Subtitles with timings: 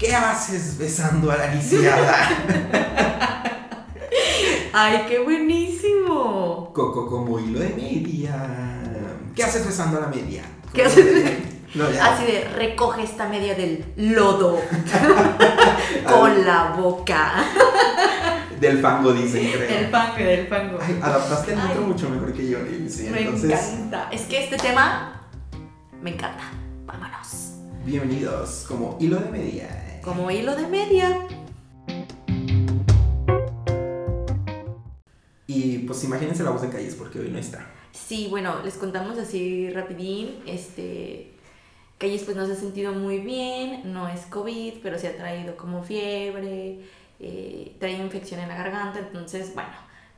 [0.00, 2.26] ¿Qué haces besando a la lisiada?
[4.72, 6.72] ¡Ay, qué buenísimo!
[6.72, 8.80] Coco como hilo de media.
[9.36, 10.42] ¿Qué haces besando a la media?
[10.72, 11.04] ¿Qué haces?
[11.74, 11.84] No.
[11.84, 14.58] Así de, recoge esta media del lodo
[16.06, 17.44] con la boca.
[18.58, 19.68] Del fango, dicen, creo.
[19.68, 20.78] Del fango, del fango.
[20.80, 22.58] Ay, adaptaste el intro mucho mejor que yo,
[22.88, 24.08] sí, me entonces, encanta.
[24.10, 25.28] Es que este tema
[26.00, 26.44] me encanta.
[26.86, 27.52] Vámonos.
[27.84, 29.89] bienvenidos como hilo de media.
[30.02, 31.26] Como hilo de media.
[35.46, 37.66] Y pues imagínense la voz de Calles porque hoy no está.
[37.92, 40.42] Sí, bueno, les contamos así rapidín.
[40.46, 41.32] Este.
[42.00, 45.54] Calles pues no se ha sentido muy bien, no es COVID, pero se ha traído
[45.58, 46.80] como fiebre,
[47.18, 49.68] eh, trae infección en la garganta, entonces, bueno,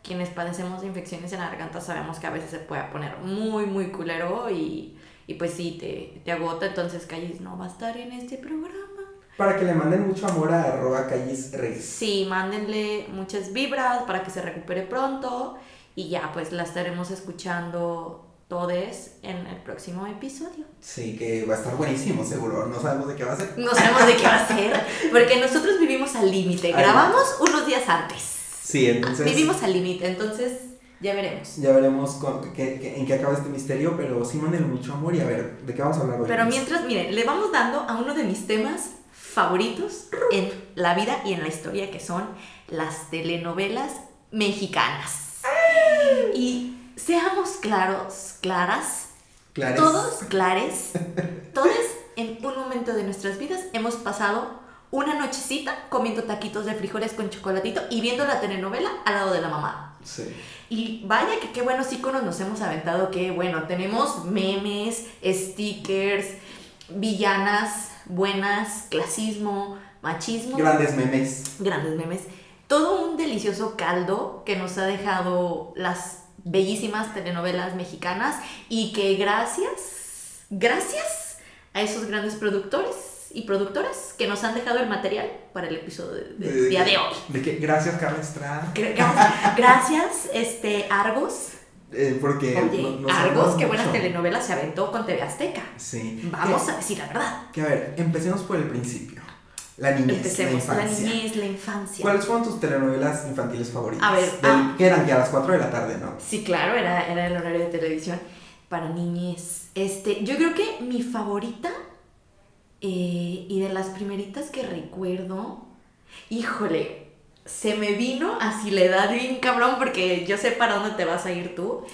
[0.01, 3.67] quienes padecemos de infecciones en la garganta sabemos que a veces se puede poner muy,
[3.67, 4.97] muy culero y,
[5.27, 8.92] y pues sí, te, te agota, entonces Calles no va a estar en este programa.
[9.37, 11.85] Para que le manden mucho amor a arroba Calles Reyes.
[11.85, 15.57] Sí, mándenle muchas vibras para que se recupere pronto
[15.95, 20.67] y ya pues la estaremos escuchando todes en el próximo episodio.
[20.81, 22.67] Sí, que va a estar buenísimo, seguro.
[22.67, 23.55] No sabemos de qué va a ser.
[23.59, 24.81] No sabemos de qué va a ser,
[25.11, 26.71] porque nosotros vivimos al límite.
[26.71, 28.21] Grabamos unos días antes.
[28.63, 29.25] Sí, entonces.
[29.25, 30.53] Vivimos al límite, entonces
[31.01, 31.57] ya veremos.
[31.57, 35.15] Ya veremos con- qué- qué- en qué acaba este misterio, pero sí mándenle mucho amor
[35.15, 36.27] y a ver, ¿de qué vamos a hablar hoy?
[36.29, 38.91] Pero mientras, miren, le vamos dando a uno de mis temas
[39.33, 42.29] favoritos en la vida y en la historia, que son
[42.69, 43.93] las telenovelas
[44.31, 45.41] mexicanas.
[46.35, 49.09] Y seamos claros, claras,
[49.53, 49.77] Clares.
[49.77, 50.93] todos clares,
[51.55, 51.69] todos
[52.17, 57.31] en un momento de nuestras vidas hemos pasado una nochecita comiendo taquitos de frijoles con
[57.31, 59.97] chocolatito y viendo la telenovela al lado de la mamá.
[60.05, 60.25] Sí.
[60.69, 66.27] Y vaya que qué buenos iconos nos hemos aventado, que bueno, tenemos memes, stickers,
[66.91, 71.45] villanas buenas, clasismo, machismo, Grandes memes.
[71.59, 72.21] grandes memes,
[72.67, 78.37] todo un delicioso caldo que nos ha dejado las bellísimas telenovelas mexicanas
[78.69, 81.39] y que gracias, gracias
[81.75, 86.13] a esos grandes productores y productoras que nos han dejado el material para el episodio
[86.13, 87.15] de- del día de hoy.
[87.29, 88.73] De que, gracias, Carla Estrada.
[88.75, 91.49] Gra- Gracias, este, Argos.
[91.93, 92.57] Eh, porque.
[92.59, 93.99] Oye, no- nos Argos, qué buenas mucho.
[93.99, 95.63] telenovelas se aventó con TV Azteca.
[95.77, 96.29] Sí.
[96.33, 97.51] Vamos que, a decir la verdad.
[97.53, 99.21] Que a ver, empecemos por el principio.
[99.79, 100.67] La niñez, Empecemos.
[100.69, 101.09] la La, infancia.
[101.09, 102.03] niñez, la infancia.
[102.03, 104.07] ¿Cuáles fueron tus telenovelas infantiles favoritas?
[104.07, 104.75] A ver, Del- ah.
[104.79, 106.13] que eran que a las 4 de la tarde, ¿no?
[106.25, 108.19] Sí, claro, era, era el horario de televisión
[108.69, 109.69] para niñez.
[109.75, 111.71] Este, yo creo que mi favorita
[112.81, 115.65] eh, y de las primeritas que recuerdo,
[116.31, 117.02] híjole,
[117.45, 121.27] se me vino así la edad bien cabrón porque yo sé para dónde te vas
[121.27, 121.85] a ir tú,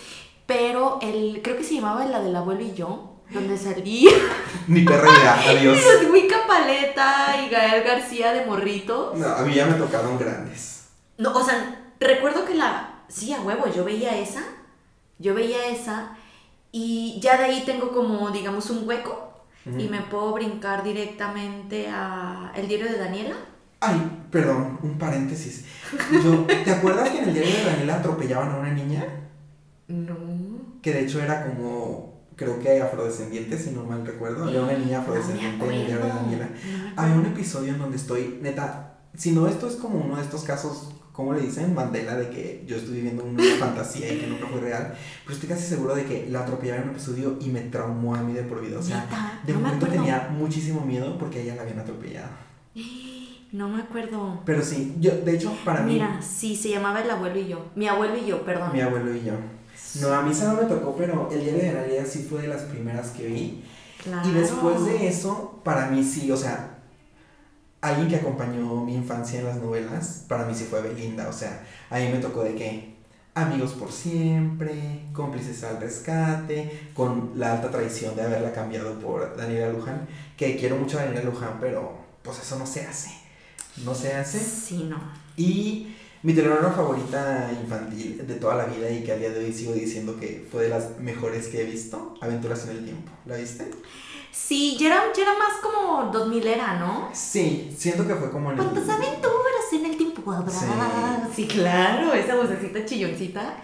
[0.46, 4.10] pero el, creo que se llamaba la del abuelo y yo, donde salía
[4.66, 5.78] Ni perra idea, adiós.
[6.10, 9.12] Wicca Paleta y Gael García de Morrito.
[9.16, 10.88] No, a mí ya me tocaron grandes.
[11.16, 13.02] No, o sea, recuerdo que la.
[13.08, 14.42] Sí, a huevo, yo veía esa.
[15.18, 16.16] Yo veía esa.
[16.70, 19.24] Y ya de ahí tengo como, digamos, un hueco.
[19.66, 23.36] Y me puedo brincar directamente a El diario de Daniela.
[23.80, 25.64] Ay, perdón, un paréntesis.
[26.12, 29.04] Yo, ¿Te acuerdas que en el diario de Daniela atropellaban a una niña?
[29.86, 30.16] No.
[30.82, 34.46] Que de hecho era como, creo que afrodescendiente, si no mal recuerdo.
[34.46, 36.48] Había una niña afrodescendiente en el diario de Daniela.
[36.96, 40.42] Había un episodio en donde estoy, neta, si no esto es como uno de estos
[40.42, 41.72] casos, ¿cómo le dicen?
[41.72, 44.94] Mandela, de que yo estoy viviendo una fantasía y que nunca fue real.
[45.22, 48.22] Pero estoy casi seguro de que la atropellaron en un episodio y me traumó a
[48.24, 48.80] mí de por vida.
[48.80, 52.30] O sea, de no me momento tenía muchísimo miedo porque a ella la habían atropellado.
[53.52, 54.40] No me acuerdo.
[54.44, 57.66] Pero sí, yo, de hecho, para mí, Mira, sí, se llamaba El abuelo y yo.
[57.74, 58.72] Mi abuelo y yo, perdón.
[58.72, 59.32] mi abuelo y yo.
[60.00, 62.48] No, a mí esa no me tocó, pero el diario de Daniela sí fue de
[62.48, 63.64] las primeras que vi.
[64.02, 64.28] Claro.
[64.28, 66.78] Y después de eso, para mí sí, o sea,
[67.80, 71.64] alguien que acompañó mi infancia en las novelas, para mí sí fue Belinda, o sea,
[71.90, 72.98] a mí me tocó de que
[73.38, 79.70] Amigos por siempre, Cómplices al rescate, con la alta traición de haberla cambiado por Daniela
[79.70, 83.10] Luján, que quiero mucho a Daniela Luján, pero pues eso no se hace,
[83.84, 84.38] no se hace.
[84.38, 84.98] Sí, no.
[85.36, 89.52] Y mi telenovela favorita infantil de toda la vida y que al día de hoy
[89.52, 93.36] sigo diciendo que fue de las mejores que he visto, Aventuras en el Tiempo, ¿la
[93.36, 93.70] viste?
[94.30, 97.10] Sí, ya era, ya era más como 2000 era, ¿no?
[97.12, 98.64] Sí, siento que fue como en el...
[98.64, 100.52] ¿Cuántas aventuras en el tiempo habrá?
[100.52, 100.66] Sí.
[101.34, 103.56] Sí, claro, esa vocecita chilloncita.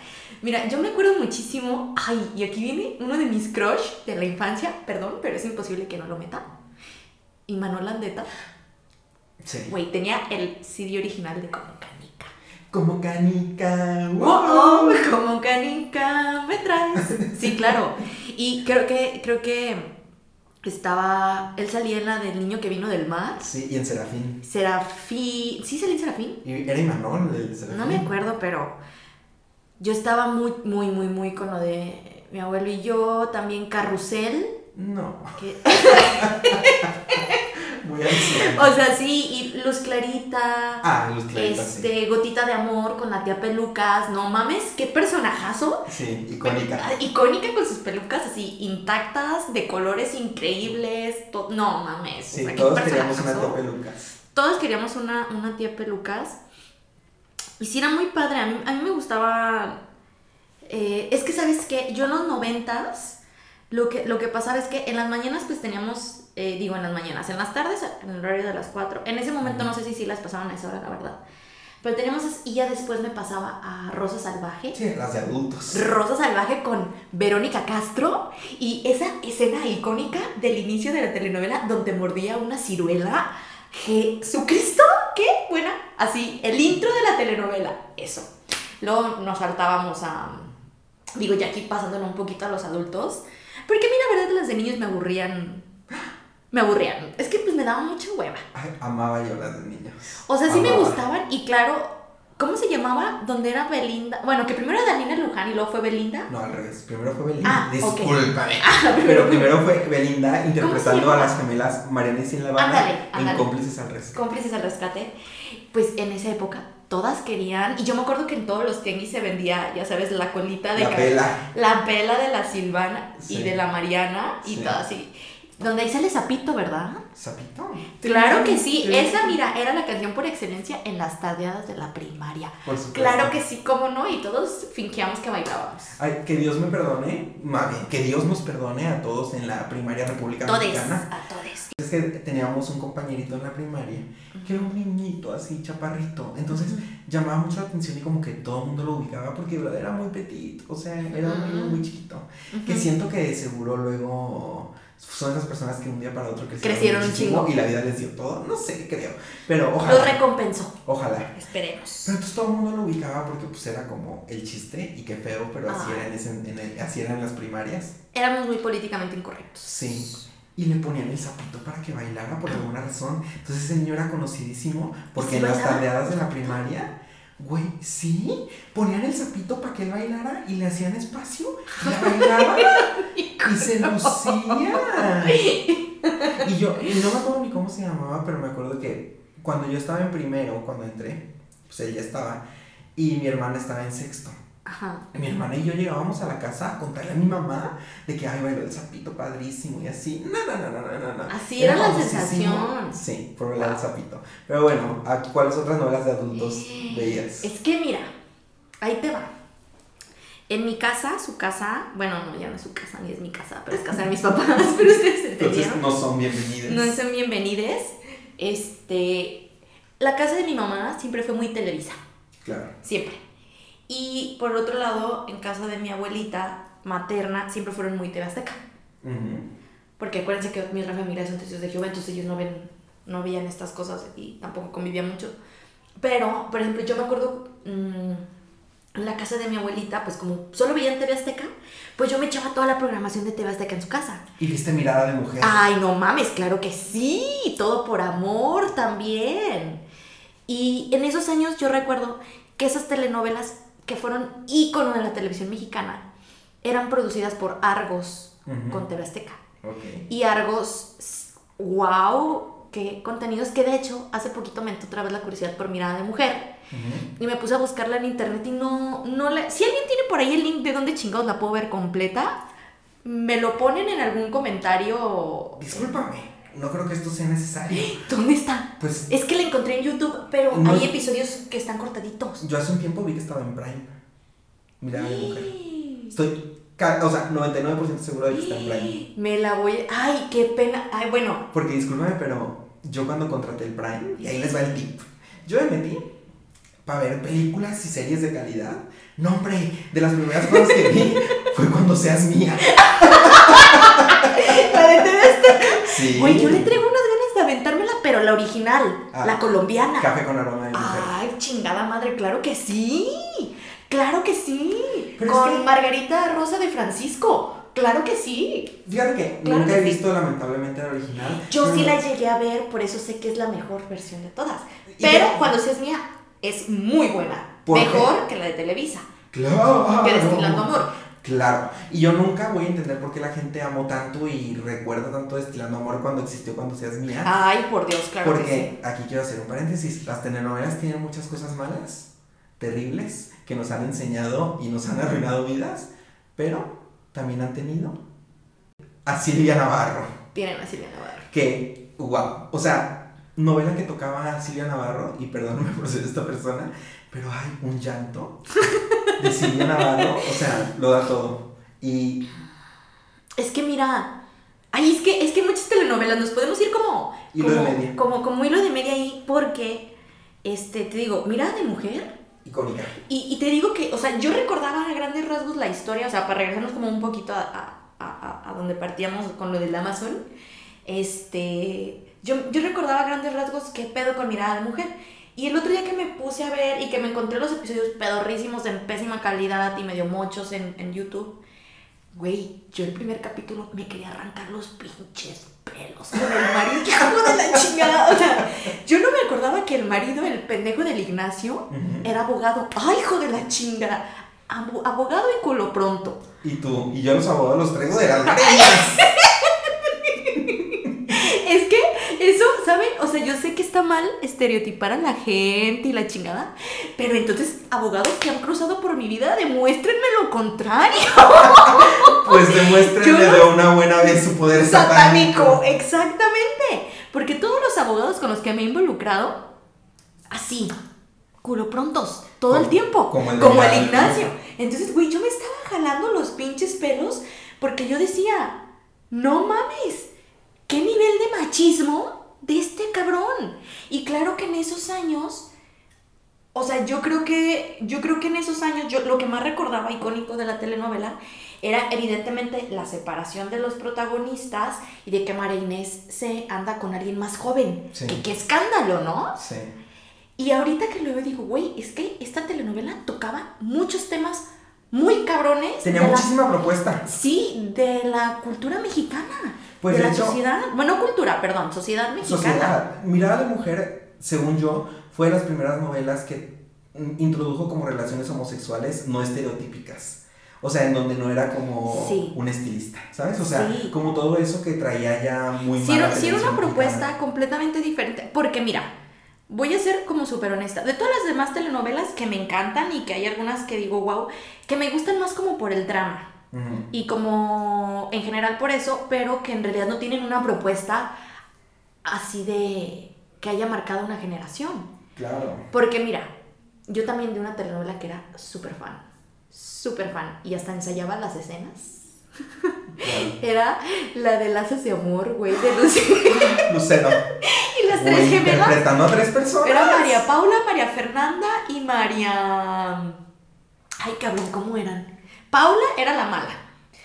[0.42, 1.94] Mira, yo me acuerdo muchísimo.
[1.96, 4.74] Ay, y aquí viene uno de mis crush de la infancia.
[4.86, 6.44] Perdón, pero es imposible que no lo meta.
[7.46, 8.24] Y Manuel Landeta.
[9.44, 9.66] Sí.
[9.70, 12.26] Güey, tenía el CD original de Como Canica.
[12.70, 14.10] Como canica.
[14.20, 17.14] Oh, oh, como canica me traes.
[17.38, 17.94] Sí, claro.
[18.36, 19.94] Y creo que, creo que
[20.64, 21.52] Estaba.
[21.58, 23.36] Él salía en la del niño que vino del mar.
[23.42, 24.40] Sí, y en Serafín.
[24.42, 25.62] Serafín.
[25.62, 26.38] ¿Sí salía en Serafín?
[26.44, 27.78] Y era Imanol el de Serafín.
[27.78, 28.76] No me acuerdo, pero.
[29.80, 33.28] Yo estaba muy, muy, muy, muy con lo de mi abuelo y yo.
[33.28, 34.46] También Carrusel.
[34.76, 35.56] No, que-
[37.86, 38.62] muy anciano.
[38.62, 40.80] o sea, sí, y Luz Clarita.
[40.82, 44.10] Ah, Luz Clarita, este, Gotita de Amor con la tía Pelucas.
[44.10, 45.84] No mames, qué personajazo.
[45.88, 46.26] sí.
[46.30, 46.80] Icónica.
[46.82, 51.16] Ah, Icónica con sus pelucas así intactas, de colores increíbles.
[51.50, 52.26] No mames.
[52.26, 54.14] o Sí, sea, qué todos queríamos una tía pelucas.
[54.34, 56.38] Todos queríamos una, una tía pelucas.
[57.60, 58.38] Y sí era muy padre.
[58.38, 59.78] A mí, a mí me gustaba.
[60.68, 61.92] eh, es que, ¿sabes qué?
[61.94, 63.20] Yo en los noventas,
[63.74, 66.20] lo que, lo que pasaba es que en las mañanas, pues teníamos.
[66.36, 67.28] eh, digo, en las mañanas.
[67.30, 69.02] En las tardes, en el horario de las 4.
[69.04, 71.16] En ese momento no sé si sí las pasaban a esa hora, la verdad.
[71.82, 72.22] Pero teníamos.
[72.44, 74.72] Y ya después me pasaba a Rosa Salvaje.
[74.74, 75.74] Sí, las de adultos.
[75.80, 81.92] Rosa Salvaje con Verónica Castro y esa escena icónica del inicio de la telenovela donde
[81.92, 83.32] mordía una ciruela.
[83.72, 84.82] Jesucristo,
[85.16, 85.72] qué buena.
[85.98, 88.22] Así, el intro de la telenovela, eso.
[88.80, 90.30] Luego nos saltábamos a,
[91.16, 93.24] digo, ya aquí pasándolo un poquito a los adultos,
[93.66, 95.62] porque a mí la verdad las de niños me aburrían,
[96.50, 97.14] me aburrían.
[97.18, 98.36] Es que pues me daba mucha hueva.
[98.54, 99.92] Ay, amaba yo las de niños.
[100.26, 101.74] O sea, sí me gustaban y claro,
[102.38, 103.22] ¿cómo se llamaba?
[103.26, 104.20] Donde era Belinda.
[104.24, 106.26] Bueno, que primero era Daniela Luján y luego fue Belinda.
[106.30, 106.84] No, al revés.
[106.86, 107.50] Primero fue Belinda.
[107.52, 107.68] Ah.
[107.72, 108.54] Discúlpame.
[108.64, 112.98] Ah, Pero primero fue Belinda interpretando a las gemelas Mariana y Sin La Habana Ándale,
[112.98, 113.38] en ándale.
[113.38, 114.18] Cómplices al Rescate.
[114.18, 115.12] cómplices al rescate,
[115.72, 116.62] pues en esa época
[116.94, 120.12] todas querían, y yo me acuerdo que en todos los tianguis se vendía, ya sabes,
[120.12, 121.38] la colita de La pela.
[121.56, 123.38] la pela de la Silvana Sí.
[123.38, 124.60] y de la Mariana y Sí.
[124.60, 125.10] todo así.
[125.58, 126.92] Donde ahí sale Zapito, ¿verdad?
[127.14, 127.70] ¿Sapito?
[128.00, 131.94] Claro que sí, esa mira, era la canción por excelencia en las tardeadas de la
[131.94, 132.50] primaria.
[132.66, 133.00] Por supuesto.
[133.00, 135.82] Claro que sí, cómo no, y todos fingíamos que bailábamos.
[136.00, 139.68] Ay, que Dios me perdone, más bien, que Dios nos perdone a todos en la
[139.68, 141.08] primaria República Todes, Mexicana.
[141.10, 141.68] a todes.
[141.78, 144.00] Es que teníamos un compañerito en la primaria
[144.46, 146.34] que era un niñito así, chaparrito.
[146.36, 146.74] Entonces
[147.08, 150.08] llamaba mucho la atención y como que todo el mundo lo ubicaba porque era muy
[150.08, 150.62] petit.
[150.68, 152.20] O sea, era un niño muy chiquito.
[152.66, 156.76] Que siento que de seguro luego son esas personas que un día para otro crecieron,
[156.78, 157.46] Crecieron un chingo.
[157.48, 158.44] y la vida les dio todo.
[158.48, 159.10] No sé, creo.
[159.46, 160.04] Pero Lo ojalá.
[160.04, 160.72] recompensó.
[160.86, 161.34] Ojalá.
[161.38, 162.02] Esperemos.
[162.06, 165.16] Pero entonces todo el mundo lo ubicaba porque pues era como el chiste y qué
[165.16, 166.06] feo, pero así Ah.
[166.06, 167.92] era en, en el- así era en las primarias.
[168.12, 169.60] Éramos muy políticamente incorrectos.
[169.62, 170.12] Sí.
[170.56, 173.22] Y le ponían el zapito para que bailara por alguna razón.
[173.40, 177.02] Entonces ese niño era conocidísimo porque ¿Sí en las tardeadas de la primaria,
[177.38, 182.00] güey, sí, ponían el zapito para que él bailara y le hacían espacio y la
[182.00, 182.56] bailaba
[183.16, 185.24] y se lucía.
[186.46, 189.70] Y yo, y no me acuerdo ni cómo se llamaba, pero me acuerdo que cuando
[189.70, 191.30] yo estaba en primero, cuando entré,
[191.66, 192.46] pues él ya estaba
[192.96, 194.30] y mi hermana estaba en sexto.
[194.66, 194.98] Ajá.
[195.12, 198.26] Mi hermana y yo llegábamos a la casa a contarle a mi mamá de que
[198.26, 200.24] ay bailó el sapito padrísimo y así.
[200.24, 201.24] No, no, no, no, no, no, no.
[201.34, 202.90] Así era la sensación.
[202.94, 204.22] Sí, por bailar el sapito.
[204.48, 206.66] Pero bueno, ¿a ¿cuáles otras novelas de adultos
[206.96, 207.44] veías?
[207.44, 208.00] Es que mira,
[208.80, 209.30] ahí te va.
[210.48, 213.30] En mi casa, su casa, bueno, no, ya no es su casa, ni es mi
[213.32, 214.46] casa, pero es casa de mis papás,
[214.78, 215.80] pero ustedes Entonces entendieron.
[215.82, 216.70] no son bienvenidas.
[216.72, 217.82] No son bienvenides.
[218.38, 219.50] Este,
[219.98, 221.92] la casa de mi mamá siempre fue muy televisa,
[222.44, 222.70] Claro.
[222.82, 223.23] siempre.
[223.88, 228.52] Y por otro lado, en casa de mi abuelita materna, siempre fueron muy TV Azteca.
[229.98, 232.70] Porque acuérdense que mis familia son testigos de Jehová, entonces ellos no ven,
[233.06, 235.32] no veían estas cosas y tampoco convivían mucho.
[236.00, 238.12] Pero, por ejemplo, yo me acuerdo mm,
[238.94, 241.44] en la casa de mi abuelita, pues como solo veían TV Azteca,
[241.96, 244.24] pues yo me echaba toda la programación de TV Azteca en su casa.
[244.40, 245.40] Y viste mirada de mujer.
[245.44, 249.80] Ay, no mames, claro que sí, todo por amor también.
[250.46, 252.20] Y en esos años yo recuerdo
[252.56, 256.12] que esas telenovelas que fueron ícono de la televisión mexicana
[256.62, 258.36] eran producidas por Argos
[258.70, 259.32] con TV Azteca.
[260.08, 265.20] Y Argos, wow, qué contenidos, que de hecho hace poquito me entró otra vez la
[265.20, 266.54] curiosidad por Mirada de Mujer.
[267.20, 269.50] Y me puse a buscarla en internet y no, no le...
[269.50, 272.48] Si alguien tiene por ahí el link de dónde chingados la puedo ver completa,
[273.04, 275.58] me lo ponen en algún comentario.
[275.60, 277.82] Discúlpame, no creo que esto sea necesario.
[278.10, 278.76] ¿Dónde está?
[278.80, 280.72] Pues Es que la encontré en YouTube, pero No.
[280.72, 282.46] hay episodios que están cortaditos.
[282.48, 283.86] yo hace un tiempo vi que estaba en Prime.
[284.80, 285.44] Mirada de mujer.
[286.08, 286.58] Estoy,
[287.02, 289.14] o sea, 99% seguro de que está en Prime.
[289.16, 289.86] Me la voy...
[289.90, 290.88] Ay, qué pena.
[290.92, 291.48] Ay, bueno.
[291.52, 295.00] Porque discúlpame, pero yo cuando contraté el Prime, y ahí les va el tip.
[295.46, 295.98] Yo me metí
[296.84, 298.76] para ver películas y series de calidad.
[299.16, 301.14] No, hombre, de las primeras cosas que vi
[301.56, 302.58] fue cuando seas mía.
[304.74, 305.66] La de TV Azteca.
[305.96, 306.18] Sí.
[306.20, 309.24] Güey, yo le traigo unas ganas de aventármela, pero la original, Ah.
[309.26, 310.00] la colombiana.
[310.00, 311.00] Café con aroma de mujer.
[311.08, 313.08] Ay, chingada madre, claro que sí.
[313.88, 315.14] Claro que sí.
[315.18, 317.56] Pero es Con que- Margarita Rosa de Francisco.
[317.74, 318.82] Claro que sí.
[318.88, 319.90] Fíjate que Claro nunca que he sí.
[319.90, 321.42] visto lamentablemente la original.
[321.50, 324.22] Yo sí no- la llegué a ver, por eso sé que es la mejor versión
[324.22, 324.56] de todas.
[325.00, 325.98] Pero cuando seas mía,
[326.42, 327.50] es muy buena.
[327.66, 329.00] Mejor que la de Televisa.
[329.30, 330.02] Claro.
[330.04, 330.92] Que Destilando Amor.
[331.24, 331.70] Claro.
[331.90, 335.36] Y yo nunca voy a entender por qué la gente amó tanto y recuerda tanto
[335.36, 337.22] Destilando Amor cuando existió cuando seas mía.
[337.24, 338.44] Ay, por Dios, claro que sí.
[338.44, 340.04] Porque aquí quiero hacer un paréntesis.
[340.04, 342.12] Las telenovelas tienen muchas cosas malas,
[342.58, 345.88] terribles, que nos han enseñado y nos han arruinado vidas,
[346.36, 346.78] pero
[347.12, 347.98] también han tenido
[349.06, 350.04] a Silvia Navarro.
[350.34, 351.22] Tienen a Silvia Navarro.
[351.32, 352.48] Que, wow.
[352.52, 356.70] O sea, novela que tocaba a Silvia Navarro, y perdóname por ser esta persona,
[357.10, 358.42] pero hay un llanto
[359.32, 361.54] Silvia Navarro, o sea, lo da todo.
[361.80, 362.28] Y
[363.36, 364.22] Es que mira,
[364.72, 367.14] ay, es que, es que muchas telenovelas nos podemos ir como.
[367.34, 367.96] Hilo de como, media.
[367.96, 369.96] Como, como hilo de media ahí, porque,
[370.44, 372.20] este, te digo, mirada de mujer.
[372.44, 372.84] icónica.
[373.08, 376.10] Y, y te digo que, o sea, yo recordaba a grandes rasgos la historia, o
[376.10, 377.40] sea, para regresarnos como un poquito a,
[377.98, 380.18] a, a- a donde partíamos con lo del Amazon,
[380.86, 384.86] este, yo, yo recordaba a grandes rasgos qué pedo con mirada de mujer.
[385.36, 387.86] Y el otro día que me puse a ver y que me encontré los episodios
[387.98, 391.42] pedorrísimos en pésima calidad y medio mochos en, en YouTube,
[392.14, 396.82] güey, yo el primer capítulo me quería arrancar los pinches pelos con el marido,
[397.36, 398.12] de la chingada.
[398.12, 398.48] O sea,
[398.86, 401.68] yo no me acordaba que el marido, el pendejo del Ignacio,
[402.04, 402.68] era abogado.
[402.76, 404.04] ¡Ay, hijo de la chinga!
[404.48, 406.22] Abo- abogado y culo pronto.
[406.44, 408.24] Y tú, y yo los abogados los traigo de las
[412.30, 412.88] eso, ¿saben?
[413.00, 416.54] O sea, yo sé que está mal estereotipar a la gente y la chingada,
[416.96, 421.00] pero entonces, abogados que han cruzado por mi vida, demuéstrenme lo contrario.
[422.28, 425.62] Pues demuéstrenle Yo- de una buena vez su poder Satánico, satánico.
[425.64, 426.90] exactamente.
[427.12, 429.48] Porque todos los abogados con los que me he involucrado,
[430.30, 430.68] así,
[431.42, 433.10] culo prontos, todo el tiempo.
[433.10, 433.84] como el como el.
[433.84, 434.26] Ignacio.
[434.58, 437.22] Entonces, güey, yo me estaba jalando los pinches pelos
[437.60, 438.64] porque yo decía,
[439.10, 440.06] no mames,
[440.74, 443.56] ¿qué nivel de machismo de este cabrón?
[443.90, 445.50] Y claro que en esos años.
[446.56, 449.42] O sea, yo creo que yo creo que en esos años yo lo que más
[449.42, 451.18] recordaba icónico de la telenovela
[451.62, 456.94] era evidentemente la separación de los protagonistas y de que María Inés se anda con
[456.94, 457.88] alguien más joven.
[457.92, 458.06] Sí.
[458.06, 459.34] Que qué escándalo, ¿no?
[459.36, 459.56] Sí.
[460.36, 464.44] Y ahorita que lo veo digo, güey, es que esta telenovela tocaba muchos temas
[464.92, 465.82] muy cabrones.
[465.82, 467.04] Tenía la- muchísima propuesta.
[467.08, 469.56] Sí, de la cultura mexicana.
[469.84, 470.60] Pues, de, de la hecho- sociedad.
[470.74, 472.42] Bueno, cultura, perdón, sociedad mexicana.
[472.42, 473.02] Sociedad.
[473.04, 476.54] Mirada de mujer, según yo, fue de las primeras novelas que
[477.18, 480.22] introdujo como relaciones homosexuales no estereotípicas.
[480.62, 482.32] O sea, en donde no era como Sí.
[482.34, 483.38] un estilista, ¿sabes?
[483.40, 483.90] O sea, Sí.
[483.92, 486.92] como todo eso que traía ya muy Sí, mal era, la sí era una propuesta
[487.00, 487.18] mexicana.
[487.18, 488.30] completamente diferente.
[488.32, 488.82] Porque mira,
[489.48, 490.82] voy a ser como súper honesta.
[490.82, 494.28] De todas las demás telenovelas que me encantan y que hay algunas que digo, wow,
[494.66, 496.30] que me gustan más como por el drama.
[496.92, 501.16] Y como en general por eso, pero que en realidad no tienen una propuesta
[502.04, 504.86] así de que haya marcado una generación.
[505.16, 505.56] Claro.
[505.72, 506.28] Porque mira,
[506.86, 509.02] yo también de una telenovela que era súper fan,
[509.50, 512.02] súper fan, y hasta ensayaba las escenas.
[513.42, 513.78] Era
[514.16, 516.00] la de Lazos de Amor, güey, de Lucy.
[516.72, 517.08] Lucero.
[517.82, 518.68] y las tres gemelas.
[518.68, 519.68] interpretando a tres personas.
[519.68, 523.12] Era María Paula, María Fernanda y María...
[524.00, 525.13] Ay, cabrón, ¿cómo eran?
[525.54, 526.50] Paula era la mala.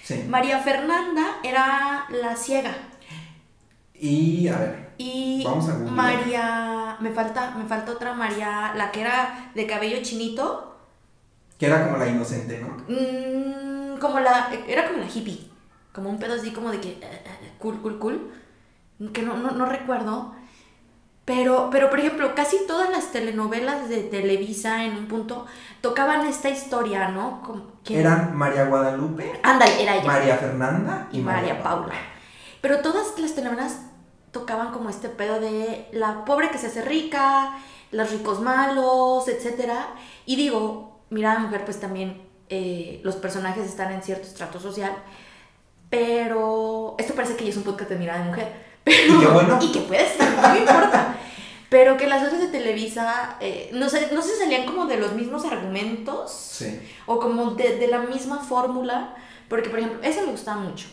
[0.01, 0.25] Sí.
[0.27, 2.75] María Fernanda era la ciega.
[3.93, 5.75] Y a ver, Y Vamos a.
[5.75, 6.97] María...
[6.99, 10.75] Me falta, me falta otra María, la que era de cabello chinito.
[11.59, 12.69] que era como la inocente, ¿no?
[12.87, 14.49] Mm, como la.
[14.67, 15.47] Era como la hippie.
[15.93, 16.89] Como un pedo así como de que.
[16.93, 18.31] eh, eh, cool, cool, cool.
[19.13, 20.33] Que no, no, no recuerdo.
[21.29, 25.45] Pero, pero, por ejemplo, casi todas las telenovelas de Televisa en un punto
[25.79, 27.43] tocaban esta historia, ¿no?
[27.43, 30.07] Como, que- Eran María Guadalupe, Ándale, era ella.
[30.07, 31.93] María Fernanda y María Paula.
[32.61, 33.77] Pero todas las telenovelas
[34.31, 37.59] tocaban como este pedo de la pobre que se hace rica,
[37.91, 39.71] los ricos malos, etc.
[40.25, 44.93] Y digo, mirada de mujer, pues también eh, los personajes están en cierto estrato social.
[45.91, 48.68] Pero esto parece que ya es un podcast de mirada de mujer.
[48.89, 49.59] Pero, Y qué bueno.
[49.61, 51.15] Y que puede estar, no me importa.
[51.69, 55.13] Pero que las otras de Televisa, eh, no, sé, no se salían como de los
[55.13, 56.79] mismos argumentos Sí.
[57.05, 59.15] o como de, de la misma fórmula,
[59.47, 60.87] porque por ejemplo, esa me gustaba mucho.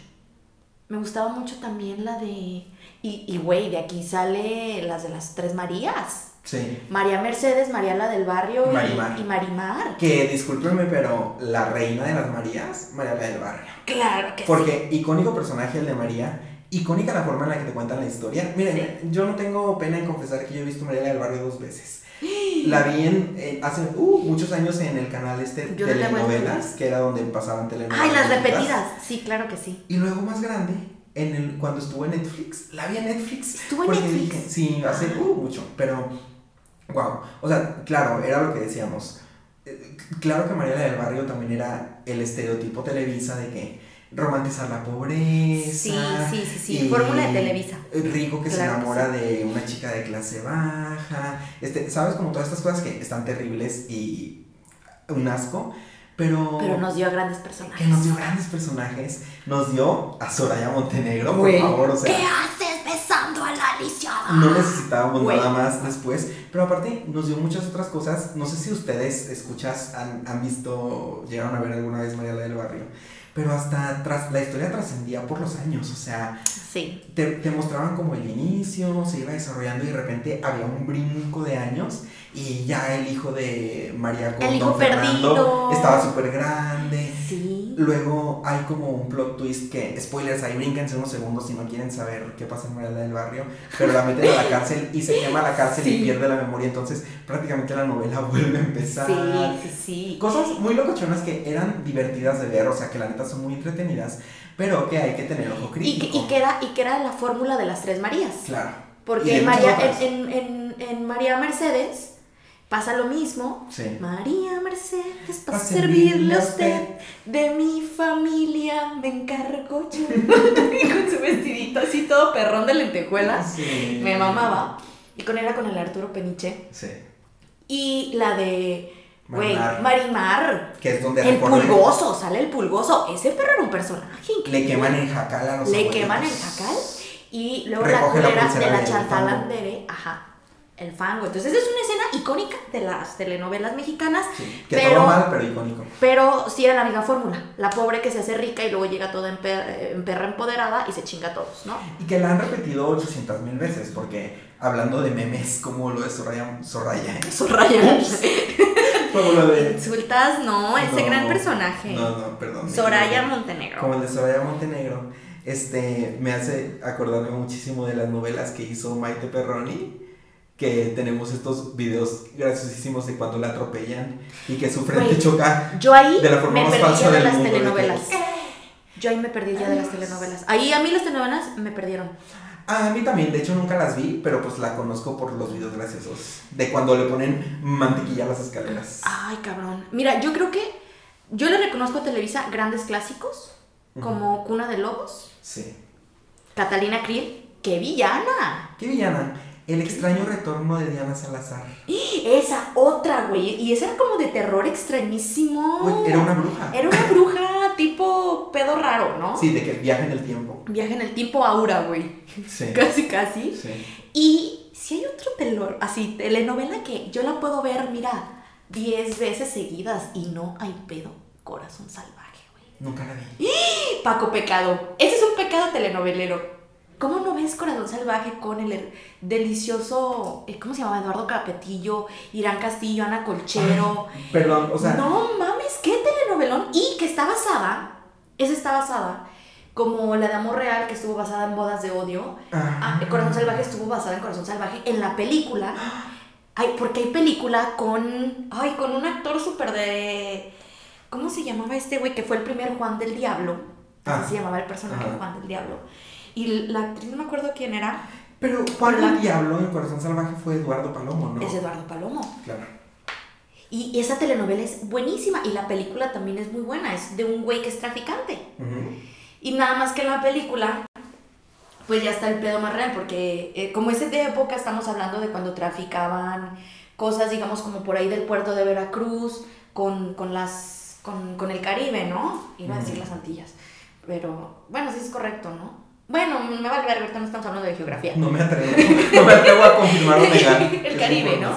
[0.88, 2.26] Me gustaba mucho también la de...
[2.28, 6.32] Y, y güey, de aquí sale las de las tres Marías.
[6.44, 6.78] Sí.
[6.90, 9.18] María Mercedes, María la del barrio y- Marimar.
[9.18, 9.96] y Marimar.
[9.96, 13.66] Que discúlpenme, pero la reina de las Marías, María la del Barrio.
[13.84, 14.46] Claro que sí.
[14.46, 18.06] Porque icónico personaje el de María, icónica la forma en la que te cuentan la
[18.06, 18.52] historia.
[18.56, 21.42] Miren, yo no tengo pena en confesar que yo he visto María la del Barrio
[21.44, 22.02] dos veces.
[22.66, 26.68] La vi en, en- hace uh, muchos años en el canal este Yo no telenovelas,
[26.68, 28.00] que era donde pasaban telenovelas.
[28.02, 28.88] Ay, las repetidas.
[29.06, 29.84] Sí, claro que sí.
[29.86, 30.72] Y luego más grande,
[31.14, 33.54] en el, cuando estuvo en Netflix, la vi en Netflix.
[33.56, 34.20] Estuvo en Netflix.
[34.32, 36.08] dije, sí, hace uh, mucho, pero
[36.92, 37.20] wow.
[37.42, 39.20] O sea, claro, era lo que decíamos.
[39.66, 43.80] Eh, Claro que Mariela del Barrio también era el estereotipo Televisa de que
[44.16, 45.70] romantizar la pobreza.
[45.72, 45.94] Sí,
[46.30, 46.88] sí, sí, sí.
[46.88, 47.76] Fórmula de Televisa.
[47.92, 51.38] Rico que se que enamora de una chica de clase baja.
[51.60, 52.14] Este, ¿sabes?
[52.16, 54.46] Como todas estas cosas que están terribles y
[55.08, 55.74] un asco.
[56.16, 57.86] Pero, Pero nos dio a grandes que personajes.
[57.88, 59.22] nos dio grandes personajes.
[59.44, 61.90] Nos dio a Soraya Montenegro, por favor.
[61.90, 64.32] O sea, ¿Qué haces besando a la lisiada?
[64.32, 66.28] no necesitábamos nada más después.
[66.50, 68.34] Pero aparte nos dio muchas otras cosas.
[68.34, 72.54] No sé si ustedes, escuchas, han, han visto, llegaron a ver alguna vez María del
[72.54, 72.84] Barrio.
[73.36, 75.88] Pero hasta tras, la historia trascendía por los años.
[75.90, 77.04] O sea, Sí.
[77.14, 81.44] te, te mostraban como el inicio, se iba desarrollando y de repente había un brinco
[81.44, 82.04] de años.
[82.34, 85.72] Y ya el hijo de María con El hijo Don Fernando perdido.
[85.72, 87.12] estaba súper grande.
[87.78, 91.92] Luego hay como un plot twist que, spoilers, ahí brínquense unos segundos si no quieren
[91.92, 93.44] saber qué pasa en Mariela del Barrio,
[93.76, 95.96] pero la meten a la cárcel y se quema la cárcel Sí.
[95.96, 99.06] y pierde la memoria, entonces prácticamente la novela vuelve a empezar.
[99.06, 99.14] Sí,
[99.62, 100.18] sí, sí.
[100.18, 103.52] Cosas muy locochonas que eran divertidas de ver, o sea que la neta son muy
[103.52, 104.20] entretenidas,
[104.56, 106.12] pero que hay que tener ojo Y crítico.
[106.12, 108.32] que, y, que era, y que era la fórmula de las tres Marías.
[108.46, 108.70] Claro.
[108.70, 112.14] Y Porque María, en, en, en, en María Mercedes
[112.68, 113.66] pasa lo mismo.
[113.70, 113.96] Sí.
[114.00, 116.80] María Mercedes, para Pa' servirle a usted,
[117.24, 120.00] de mi familia me encargo yo.
[120.82, 123.54] y con su vestidito así todo perrón de lentejuelas.
[123.54, 124.00] Sí.
[124.02, 124.78] Me mamaba.
[125.16, 126.68] Y con era con el Arturo Peniche.
[126.70, 126.88] Sí.
[127.68, 128.92] Y la de.
[129.28, 129.82] Güey, Marimar.
[129.82, 130.72] Marimar.
[130.80, 133.08] Que es donde El pulgoso, sale el pulgoso.
[133.12, 134.60] Ese perro era un personaje increíble.
[134.60, 135.96] Le queman en jacal a los Le abuelitos.
[135.96, 136.76] queman el jacal
[137.32, 139.28] y luego Recoge la culera de la del Chantal fango.
[139.28, 140.25] Andere, ajá,
[140.76, 141.26] el fango.
[141.26, 145.42] Entonces es una escena icónica de las telenovelas mexicanas, Sí, Que Pero- todo mal, pero
[145.44, 145.84] icónico.
[146.00, 147.42] pero sí era la misma fórmula.
[147.56, 150.84] La pobre que se hace rica y luego llega toda en, per- en perra empoderada
[150.88, 151.76] y se chinga a todos, ¿no?
[152.00, 156.10] Y que la han repetido 800 mil veces, porque hablando de memes como lo de
[156.10, 157.98] Soraya, Soraya, Soraya.
[159.12, 159.72] como lo de...
[159.72, 161.92] Insultas, no, ese No, gran personaje.
[161.94, 162.70] No, no, perdón.
[162.72, 163.22] Soraya.
[163.22, 163.80] Montenegro.
[163.80, 165.10] Como el de Soraya Montenegro,
[165.44, 170.05] este, me hace acordarme muchísimo de las novelas que hizo Maite Perroni,
[170.56, 175.72] que tenemos estos videos graciosísimos de cuando la atropellan y que su frente Güey, choca
[175.78, 177.58] Yo ahí de la forma me más perdí falsa de del las mundo, de que-
[177.58, 178.00] telenovelas.
[178.98, 180.44] Yo ahí me perdí ya de las telenovelas.
[180.48, 182.08] Ahí a mí las telenovelas me perdieron.
[182.68, 185.52] Ah, a mí también, de hecho nunca las vi, pero pues la conozco por los
[185.52, 186.40] videos graciosos.
[186.52, 189.02] De cuando le ponen mantequilla a las escaleras.
[189.04, 189.84] Ay, cabrón.
[189.92, 190.62] Mira, yo creo que
[191.30, 193.52] yo le reconozco a Televisa grandes clásicos,
[194.00, 195.76] como Cuna de Lobos, Sí.
[196.54, 198.74] Catalina Krill, ¡qué villana!
[198.78, 199.38] ¿Qué villana?
[199.66, 201.64] El extraño retorno de Diana Salazar.
[201.88, 203.60] Esa otra, güey.
[203.60, 206.04] Y esa era como de terror extrañísimo.
[206.06, 206.70] Era una bruja.
[206.72, 209.36] Era una bruja tipo pedo raro, ¿no?
[209.36, 210.62] Sí, de que viaja en el tiempo.
[210.68, 212.22] Viaje en el tiempo aura, güey.
[212.46, 212.66] Sí.
[212.74, 213.54] Casi, casi.
[213.54, 213.84] Sí.
[214.12, 219.50] Y si hay otro telor, así, telenovela que yo la puedo ver, mira, 10 veces
[219.50, 221.10] seguidas y no hay pedo.
[221.42, 222.64] Corazón salvaje, güey.
[222.80, 223.48] Nunca la vi.
[224.04, 224.94] Paco Pecado.
[224.98, 226.55] Ese es un pecado telenovelero.
[226.98, 231.00] ¿Cómo no ves Corazón Salvaje con el delicioso, eh, ¿cómo se llama?
[231.00, 234.06] Eduardo Capetillo, Irán Castillo, Ana Colchero.
[234.32, 236.68] Perdón, o sea, no mames, qué telenovelón.
[236.72, 237.98] Y que está basada,
[238.38, 239.28] esa está basada,
[239.74, 242.36] como la de Amor Real, que estuvo basada en Bodas de Odio.
[242.52, 245.74] ah, Ah, Corazón Salvaje estuvo basada en Corazón Salvaje en la película.
[246.58, 248.48] Ay, porque hay película con.
[248.50, 250.54] Ay, con un actor súper de.
[251.10, 252.14] ¿Cómo se llamaba este güey?
[252.14, 253.52] Que fue el primer Juan del Diablo.
[254.06, 254.26] Así Ah.
[254.28, 255.04] se llamaba el personaje.
[255.18, 255.76] Juan del Diablo.
[256.36, 258.02] Y la actriz, no me acuerdo quién era,
[258.38, 261.40] Pero Juan La- Diablo en Corazón Salvaje fue Eduardo Palomo, ¿no?
[261.44, 262.20] es Eduardo Palomo.
[262.44, 262.60] Claro.
[263.70, 265.40] Y esa telenovela es buenísima.
[265.44, 266.94] Y la película también es muy buena.
[266.94, 268.38] Es de un güey que es traficante.
[269.40, 270.86] Y nada más que en la película,
[271.88, 275.20] pues ya está el pedo más real, porque eh, como es de época, estamos hablando
[275.20, 276.56] de cuando traficaban
[276.96, 281.60] cosas, digamos, como por ahí del puerto de Veracruz, con, con las, con, con el
[281.60, 282.42] Caribe, ¿no?
[282.58, 283.52] Iba a decir las Antillas,
[284.06, 285.85] pero bueno, sí es correcto, ¿no?
[286.08, 288.12] Bueno, me vale ver, ahorita no estamos hablando de geografía.
[288.16, 288.70] No me atrevo,
[289.12, 290.62] no me atrevo a confirmar o negar.
[290.84, 291.50] El Caribe, ¿no?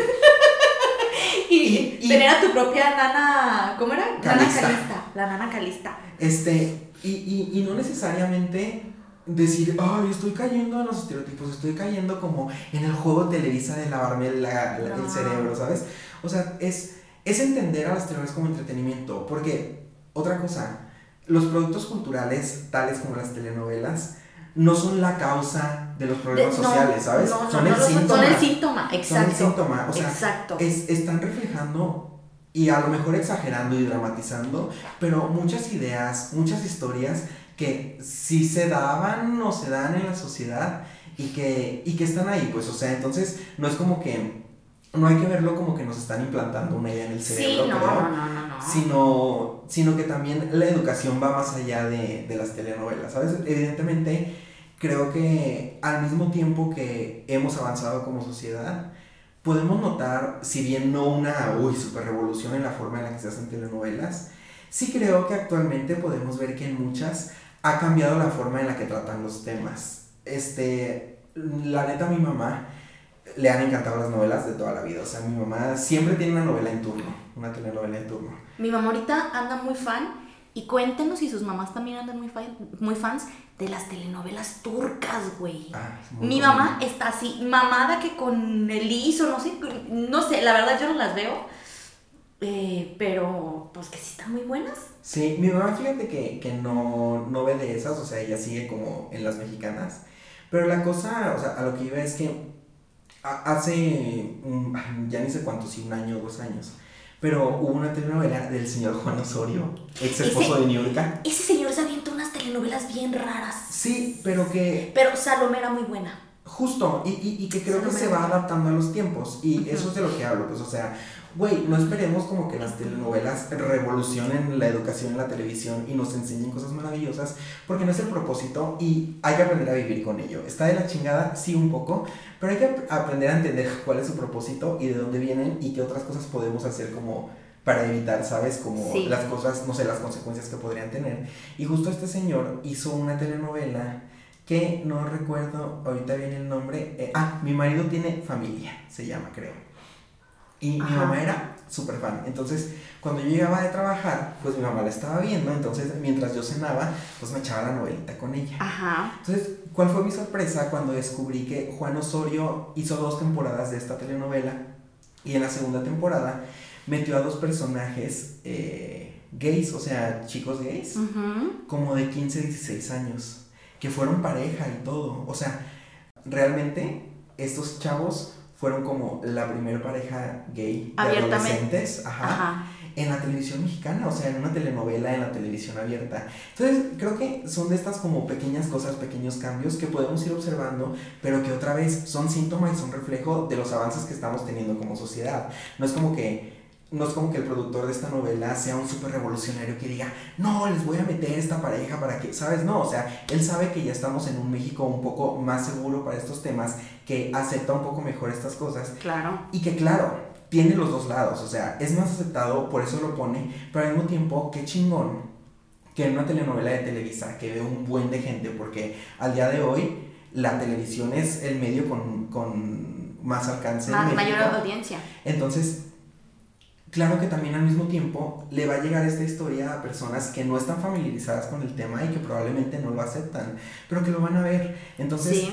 [1.49, 4.05] Y, Y- y- tener a tu propia nana, ¿cómo era?
[4.21, 4.61] Calista.
[4.61, 5.05] Nana Calista.
[5.15, 5.97] La nana Calista.
[6.17, 8.83] Este, y, y, y no necesariamente
[9.25, 13.89] decir, ay, estoy cayendo en los estereotipos, estoy cayendo como en el juego Televisa de
[13.89, 15.09] lavarme la- la- el No.
[15.09, 15.83] cerebro, ¿sabes?
[16.23, 20.87] O sea, es, es entender a las telenovelas como entretenimiento, porque otra cosa,
[21.27, 24.17] los productos culturales, tales como las telenovelas,
[24.55, 27.29] no son la causa de los problemas De- no, sociales, ¿sabes?
[27.29, 29.29] no, no, son, el síntoma, Son el síntoma, Son exacto.
[29.31, 30.57] el síntoma, o sea, exacto.
[30.59, 32.19] es- están reflejando
[32.53, 37.23] y a lo mejor exagerando y dramatizando, pero muchas ideas, muchas historias
[37.55, 40.83] que sí se daban o se dan en la sociedad
[41.17, 44.40] y que, y que están ahí, pues, o sea, entonces no es como que,
[44.93, 47.67] no hay que verlo como que nos están implantando una idea en el sí, cerebro,
[47.67, 48.55] no, creo, no, no, no, no.
[48.61, 53.35] sino, sino que también la educación va más allá de, de las telenovelas, ¿sabes?
[53.45, 54.35] Evidentemente,
[54.79, 58.91] creo que al mismo tiempo que hemos avanzado como sociedad,
[59.43, 63.19] podemos notar, si bien no una, uy, super revolución en la forma en la que
[63.19, 64.31] se hacen telenovelas,
[64.69, 67.31] sí creo que actualmente podemos ver que en muchas
[67.63, 70.07] ha cambiado la forma en la que tratan los temas.
[70.25, 72.67] Este, la neta, mi mamá
[73.37, 75.01] le han encantado las novelas de toda la vida.
[75.01, 78.31] O sea, mi mamá siempre tiene una novela en turno, una telenovela en turno.
[78.57, 80.13] Mi mamá ahorita anda muy fan
[80.53, 83.25] y cuéntenos si sus mamás también andan muy, fan, muy fans
[83.57, 85.69] de las telenovelas turcas, güey.
[85.73, 89.53] Ah, Mi mamá está así, mamada que con el ISO, no sé,
[89.89, 91.45] no sé, la verdad yo no las veo,
[92.41, 94.79] eh, pero pues que sí están muy buenas.
[95.01, 98.67] Sí, mi mamá fíjate que, que no, no ve de esas, o sea, ella sigue
[98.67, 100.01] como en las mexicanas.
[100.49, 102.51] Pero la cosa, o sea, a lo que iba es que
[103.23, 104.35] hace,
[105.07, 106.73] ya ni sé cuánto, si un año o dos años,
[107.19, 111.21] pero hubo una telenovela del señor Juan Osorio, ex esposo de Niurka.
[111.23, 113.55] Ese señor se avienta unas telenovelas bien raras.
[113.69, 114.91] Sí, pero que...
[114.95, 116.19] Pero Salomé era muy buena.
[116.43, 119.89] Justo, y, y, y que creo que se va adaptando a los tiempos, y eso
[119.89, 120.97] es de lo que hablo, pues, o sea,
[121.35, 126.13] güey, no esperemos como que las telenovelas revolucionen la educación en la televisión y nos
[126.13, 127.35] enseñen cosas maravillosas,
[127.67, 130.41] porque no es el propósito y hay que aprender a vivir con ello.
[130.45, 132.05] Está de la chingada, sí, un poco,
[132.39, 135.73] pero hay que aprender a entender cuál es su propósito y de dónde vienen y
[135.73, 137.29] qué otras cosas podemos hacer como
[137.63, 138.57] para evitar, ¿sabes?
[138.57, 141.27] Como las cosas, no sé, las consecuencias que podrían tener.
[141.57, 144.03] Y justo este señor hizo una telenovela
[144.45, 146.95] que no recuerdo ahorita bien el nombre.
[146.97, 149.70] Eh, ah, mi marido tiene familia, se llama, creo.
[150.61, 152.23] Y mi mamá era súper fan.
[152.27, 155.51] Entonces, cuando yo llegaba de trabajar, pues mi mamá la estaba viendo.
[155.51, 158.57] Entonces, mientras yo cenaba, pues me echaba la novelita con ella.
[158.59, 159.13] Ajá.
[159.19, 163.97] Entonces, ¿cuál fue mi sorpresa cuando descubrí que Juan Osorio hizo dos temporadas de esta
[163.97, 164.53] telenovela?
[165.23, 166.45] Y en la segunda temporada
[166.87, 170.95] metió a dos personajes eh, gays, o sea, chicos gays,
[171.67, 173.45] como de 15, 16 años,
[173.79, 175.23] que fueron pareja y todo.
[175.27, 175.65] O sea,
[176.25, 183.63] realmente estos chavos fueron como la primera pareja gay de adolescentes ajá, en la televisión
[183.63, 186.27] mexicana, o sea, en una telenovela en la televisión abierta.
[186.55, 190.95] Entonces, creo que son de estas como pequeñas cosas, pequeños cambios que podemos ir observando,
[191.23, 194.77] pero que otra vez son síntomas y son reflejo de los avances que estamos teniendo
[194.77, 195.49] como sociedad.
[195.79, 198.87] No es como que no es como que el productor de esta novela sea un
[198.87, 202.65] súper revolucionario que diga, no, les voy a meter esta pareja para que, ¿sabes?
[202.65, 206.03] No, o sea, él sabe que ya estamos en un México un poco más seguro
[206.03, 208.93] para estos temas, que acepta un poco mejor estas cosas.
[209.01, 209.47] Claro.
[209.51, 213.15] Y que, claro, tiene los dos lados, o sea, es más aceptado, por eso lo
[213.15, 215.31] pone, pero al mismo tiempo, qué chingón
[215.95, 219.49] que en una telenovela de Televisa que ve un buen de gente, porque al día
[219.49, 223.91] de hoy la televisión es el medio con, con más alcance.
[223.91, 224.99] Más, mayor audiencia.
[225.25, 225.85] Entonces,
[226.89, 230.45] claro que también al mismo tiempo le va a llegar esta historia a personas que
[230.45, 233.57] no están familiarizadas con el tema y que probablemente no lo aceptan,
[233.89, 234.77] pero que lo van a ver.
[234.97, 235.49] Entonces,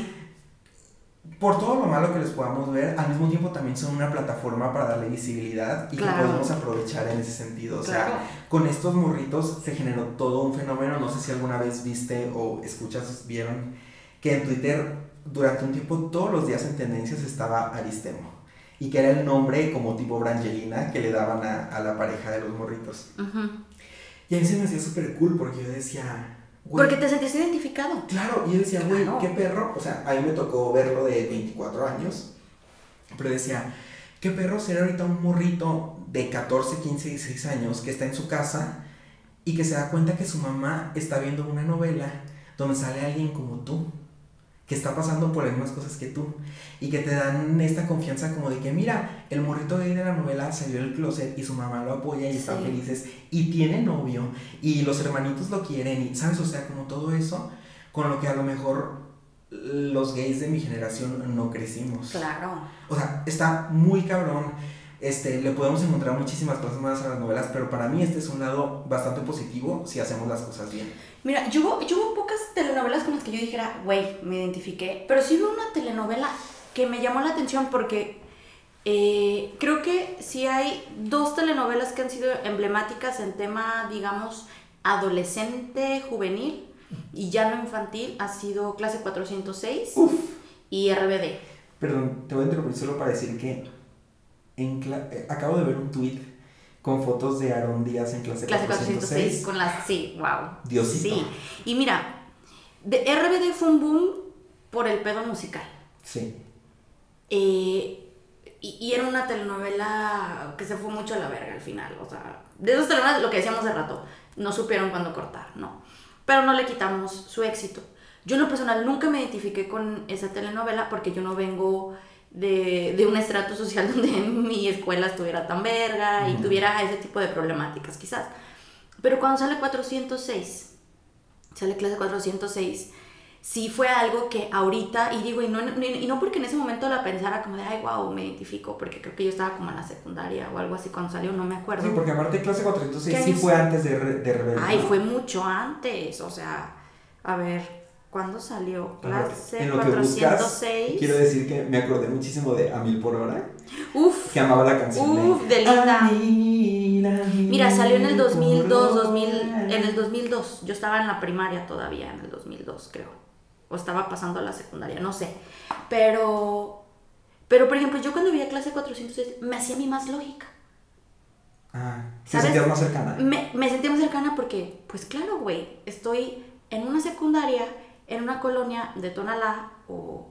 [1.39, 4.73] por todo lo malo que les podamos ver, al mismo tiempo también son una plataforma
[4.73, 7.79] para darle visibilidad y que podemos aprovechar en ese sentido.
[7.81, 11.85] O sea, con estos morritos se generó todo un fenómeno, no sé si alguna vez
[11.85, 13.75] viste o escuchas, vieron,
[14.21, 18.39] que en Twitter durante un tiempo todos los días en tendencias estaba Aristemo
[18.81, 22.41] y que era el nombre como tipo Brangelina que le daban a, la pareja de
[22.41, 23.11] los morritos.
[24.29, 26.38] Y a mí se me hacía súper cool porque yo decía...
[26.71, 28.07] porque te sentías identificado.
[28.07, 29.75] Claro, y yo decía, güey, qué perro.
[29.77, 32.35] O sea, a mí me tocó verlo de 24 años,
[33.17, 33.75] pero decía,
[34.21, 38.29] qué perro ser ahorita un morrito de 14, 15, 16 años que está en su
[38.29, 38.85] casa
[39.45, 42.13] y que se da cuenta que su mamá está viendo una novela
[42.57, 43.87] donde sale alguien como tú
[44.69, 46.27] que está pasando por las mismas cosas que tú
[46.79, 50.15] y que te dan esta confianza como de que mira, el morrito de de la
[50.15, 54.29] novela salió del closet y su mamá lo apoya y están felices y tiene novio
[54.61, 57.51] y los hermanitos lo quieren y sabes, o sea, como todo eso
[57.93, 59.09] con lo que a lo mejor
[59.51, 62.11] los gays de mi generación no crecimos.
[62.11, 62.61] Claro.
[62.91, 64.53] O sea, está muy cabrón
[65.01, 68.29] este, le podemos encontrar muchísimas cosas más a las novelas, pero para mí este es
[68.29, 70.93] un lado bastante positivo si hacemos las cosas bien.
[71.23, 75.05] Mira, yo hubo, yo hubo pocas telenovelas con las que yo dijera, güey, me identifiqué,
[75.07, 76.29] pero sí hubo una telenovela
[76.75, 78.19] que me llamó la atención porque
[78.85, 84.47] eh, creo que sí hay dos telenovelas que han sido emblemáticas en tema, digamos,
[84.83, 86.65] adolescente, juvenil
[87.13, 89.95] y ya no infantil, ha sido Clase 406
[90.71, 91.39] y RBD.
[91.79, 93.65] Perdón, te voy a interrumpir solo para decir que
[94.59, 96.19] eh, acabo de ver un tweet
[96.83, 99.45] con fotos de Aaron Díaz en clase, clase 406.
[99.45, 100.51] con las, sí, wow.
[100.65, 101.15] Diosito.
[101.15, 101.27] Sí,
[101.65, 102.27] y mira,
[102.83, 104.11] de RBD fue un boom
[104.71, 105.69] por el pedo musical.
[106.03, 106.37] Sí.
[107.31, 108.05] Eh,
[108.61, 112.43] y, era una telenovela que se fue mucho a la verga al final, o sea,
[112.59, 114.05] de esas telenovelas, lo que decíamos de rato,
[114.37, 115.83] no supieron cuándo cortar, ¿no?
[116.25, 117.81] Pero no le quitamos su éxito.
[118.25, 121.95] Yo en lo personal nunca me identifiqué con esa telenovela porque yo no vengo
[122.31, 127.21] de, de un estrato social donde mi escuela estuviera tan verga y tuviera ese tipo
[127.21, 128.27] de problemáticas quizás.
[129.01, 130.77] Pero cuando sale 406,
[131.55, 132.93] sale clase 406,
[133.41, 136.89] sí fue algo que ahorita, y digo, y no, y no porque en ese momento
[136.89, 139.77] la pensara como de, ay, wow, me identifico, porque creo que yo estaba como en
[139.77, 141.85] la secundaria o algo así cuando salió, no me acuerdo.
[141.85, 144.61] Sí, porque aparte clase 406 sí fue antes de, de Rebelde.
[144.63, 146.75] Ay, fue mucho antes, o sea,
[147.23, 147.78] a ver,
[148.11, 148.99] ¿Cuándo salió?
[149.03, 150.97] Clase en lo 406.
[150.99, 153.51] quiero decir que me acordé muchísimo de A Mil por Hora.
[153.93, 154.33] Uf.
[154.33, 155.31] Que amaba la canción.
[155.31, 155.65] Uf, de,
[156.19, 157.23] linda.
[157.35, 159.29] Mira, salió en el 2002, 2000,
[159.71, 160.63] en el 2002.
[160.65, 163.11] Yo estaba en la primaria todavía, en el 2002, creo.
[163.69, 165.35] O estaba pasando a la secundaria, no sé.
[165.91, 166.85] Pero,
[167.47, 170.47] pero por ejemplo, yo cuando veía clase 406 me hacía a mí más lógica.
[171.75, 173.17] Ah, ¿te sentías más cercana?
[173.19, 177.67] Me, me sentía más cercana porque, pues claro, güey, estoy en una secundaria
[178.09, 180.27] en una colonia de Tonalá o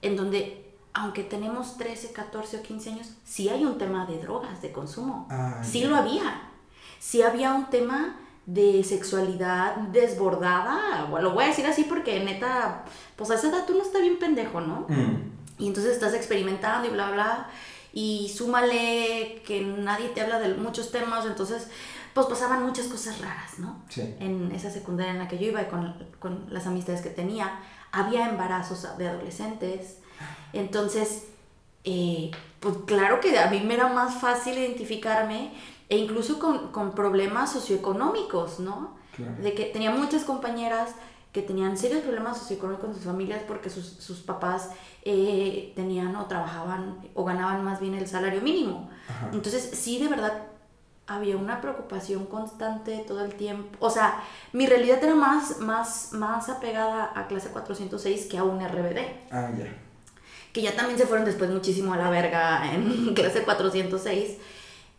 [0.00, 4.62] en donde, aunque tenemos 13, 14 o 15 años, sí hay un tema de drogas,
[4.62, 5.26] de consumo.
[5.30, 6.50] Ah, sí lo había.
[6.98, 12.84] Sí había un tema de sexualidad desbordada, o lo voy a decir así porque neta,
[13.16, 14.86] pues a esa edad tú no estás bien pendejo, ¿no?
[14.88, 15.32] Mm.
[15.58, 17.48] Y entonces estás experimentando y bla, bla,
[17.92, 21.68] y súmale que nadie te habla de muchos temas, entonces
[22.16, 23.82] pues pasaban muchas cosas raras, ¿no?
[23.90, 24.16] Sí.
[24.20, 27.60] En esa secundaria en la que yo iba y con, con las amistades que tenía,
[27.92, 29.98] había embarazos de adolescentes.
[30.54, 31.24] Entonces,
[31.84, 35.52] eh, pues claro que a mí me era más fácil identificarme
[35.90, 38.96] e incluso con, con problemas socioeconómicos, ¿no?
[39.42, 40.94] De que tenía muchas compañeras
[41.32, 44.70] que tenían serios problemas socioeconómicos con sus familias porque sus, sus papás
[45.04, 48.88] eh, tenían o trabajaban o ganaban más bien el salario mínimo.
[49.34, 50.55] Entonces, sí, de verdad,
[51.06, 53.76] había una preocupación constante todo el tiempo.
[53.80, 58.60] O sea, mi realidad era más, más, más apegada a clase 406 que a un
[58.60, 58.98] RBD.
[59.30, 59.72] Ah, ya.
[60.52, 64.38] Que ya también se fueron después muchísimo a la verga en clase 406.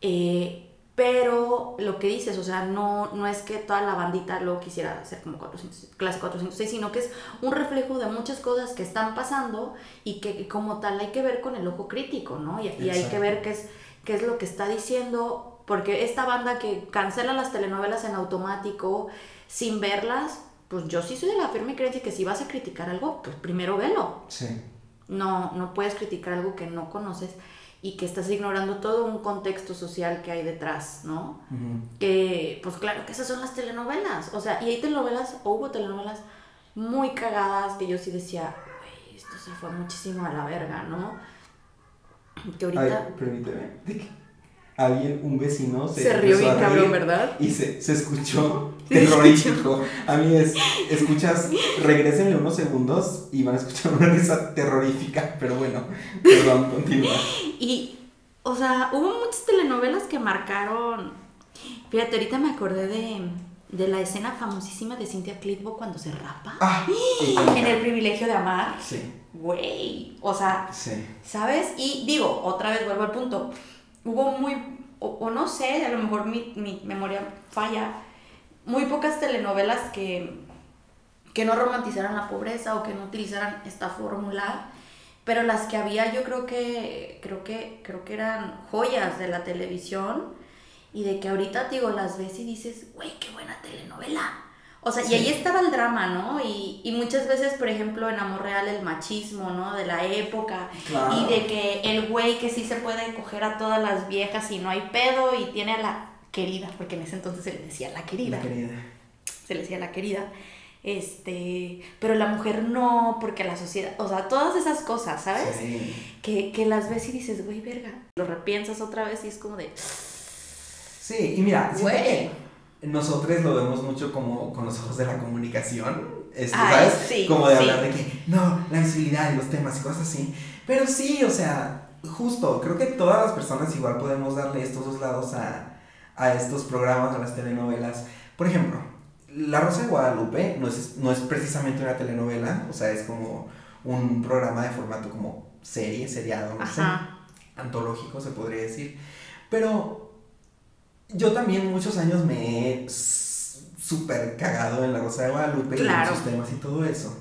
[0.01, 0.63] Eh,
[0.95, 4.99] pero lo que dices, o sea, no, no es que toda la bandita lo quisiera
[4.99, 7.11] hacer como 400, clase 406, sino que es
[7.43, 11.41] un reflejo de muchas cosas que están pasando y que como tal hay que ver
[11.41, 12.59] con el ojo crítico, ¿no?
[12.63, 13.69] Y, y hay que ver qué es,
[14.05, 19.09] qué es lo que está diciendo porque esta banda que cancela las telenovelas en automático
[19.47, 22.89] sin verlas, pues yo sí soy de la firme creencia que si vas a criticar
[22.89, 24.21] algo, pues primero velo.
[24.29, 24.47] Sí.
[25.09, 27.31] No, no puedes criticar algo que no conoces
[27.81, 31.41] y que estás ignorando todo un contexto social que hay detrás, ¿no?
[31.99, 34.33] Que, pues claro que esas son las telenovelas.
[34.33, 36.21] O sea, y hay telenovelas, o hubo telenovelas
[36.75, 41.19] muy cagadas que yo sí decía, güey, esto se fue muchísimo a la verga, ¿no?
[42.57, 43.05] Que ahorita...
[43.07, 44.26] Ay, permíteme
[44.77, 47.35] alguien, un vecino se, se rió bien cabrón, ¿verdad?
[47.39, 49.83] Y se, se escuchó terrorífico.
[50.05, 50.53] A mí es,
[50.89, 51.49] escuchas,
[51.83, 55.83] regresenle unos segundos y van a escuchar una risa terrorífica, pero bueno,
[56.23, 57.15] perdón, continúa.
[57.59, 57.97] Y,
[58.43, 61.11] o sea, hubo muchas telenovelas que marcaron,
[61.89, 63.21] fíjate, ahorita me acordé de,
[63.69, 66.55] de la escena famosísima de Cynthia Clitbo cuando se rapa.
[66.61, 66.85] Ah,
[67.55, 68.77] en el privilegio de amar.
[68.79, 69.01] Sí.
[69.33, 70.69] Güey, o sea,
[71.23, 71.73] ¿sabes?
[71.77, 73.51] Y digo, otra vez vuelvo al punto
[74.07, 74.55] hubo muy,
[74.99, 77.91] o, no sé, a lo mejor mi, mi, memoria falla,
[78.65, 80.39] muy pocas telenovelas que,
[81.33, 84.69] que no romantizaran la pobreza o que no utilizaran esta fórmula,
[85.23, 89.43] pero las que había yo creo que, creo que, creo que eran joyas de la
[89.43, 90.33] televisión
[90.93, 94.46] y de que ahorita, digo, las ves y dices, güey, qué buena telenovela.
[94.87, 96.39] O sea, y ahí estaba el drama, ¿no?
[96.39, 99.75] Y, y, muchas veces, por ejemplo, en Amor Real, el machismo, ¿no?
[99.75, 100.69] De la época.
[100.89, 104.59] Y de que el güey que sí se puede coger a todas las viejas y
[104.59, 107.89] no hay pedo y tiene a la querida, porque en ese entonces se le decía
[107.89, 108.37] la querida.
[108.37, 108.69] La querida.
[109.45, 110.31] Se le decía la querida.
[110.83, 115.57] Este, pero la mujer no, porque la sociedad, o sea, todas esas cosas, ¿sabes?
[115.59, 116.17] Sí.
[116.21, 117.91] Que, que las ves y dices, güey, verga.
[118.15, 119.69] Lo repiensas otra vez y es como de...
[119.75, 122.46] Sí, y mira, güey
[122.81, 126.93] nosotros lo vemos mucho como con los ojos de la comunicación, este, ¿sabes?
[127.07, 130.35] Sí, como de hablar de que, no, la visibilidad y los temas y cosas así.
[130.67, 135.01] Pero sí, o sea, justo, creo que todas las personas igual podemos darle estos dos
[135.01, 135.79] lados a,
[136.15, 138.05] a estos programas, a las telenovelas.
[138.35, 138.79] Por ejemplo,
[139.35, 143.49] La Rosa de Guadalupe no es, no es precisamente una telenovela, o sea, es como
[143.83, 146.81] un programa de formato como serie, seriado, no sé,
[147.55, 148.99] antológico se podría decir.
[149.49, 150.06] Pero
[151.09, 156.07] yo también muchos años me he súper cagado en la Rosa de Guadalupe y en
[156.07, 157.17] sus temas y todo eso.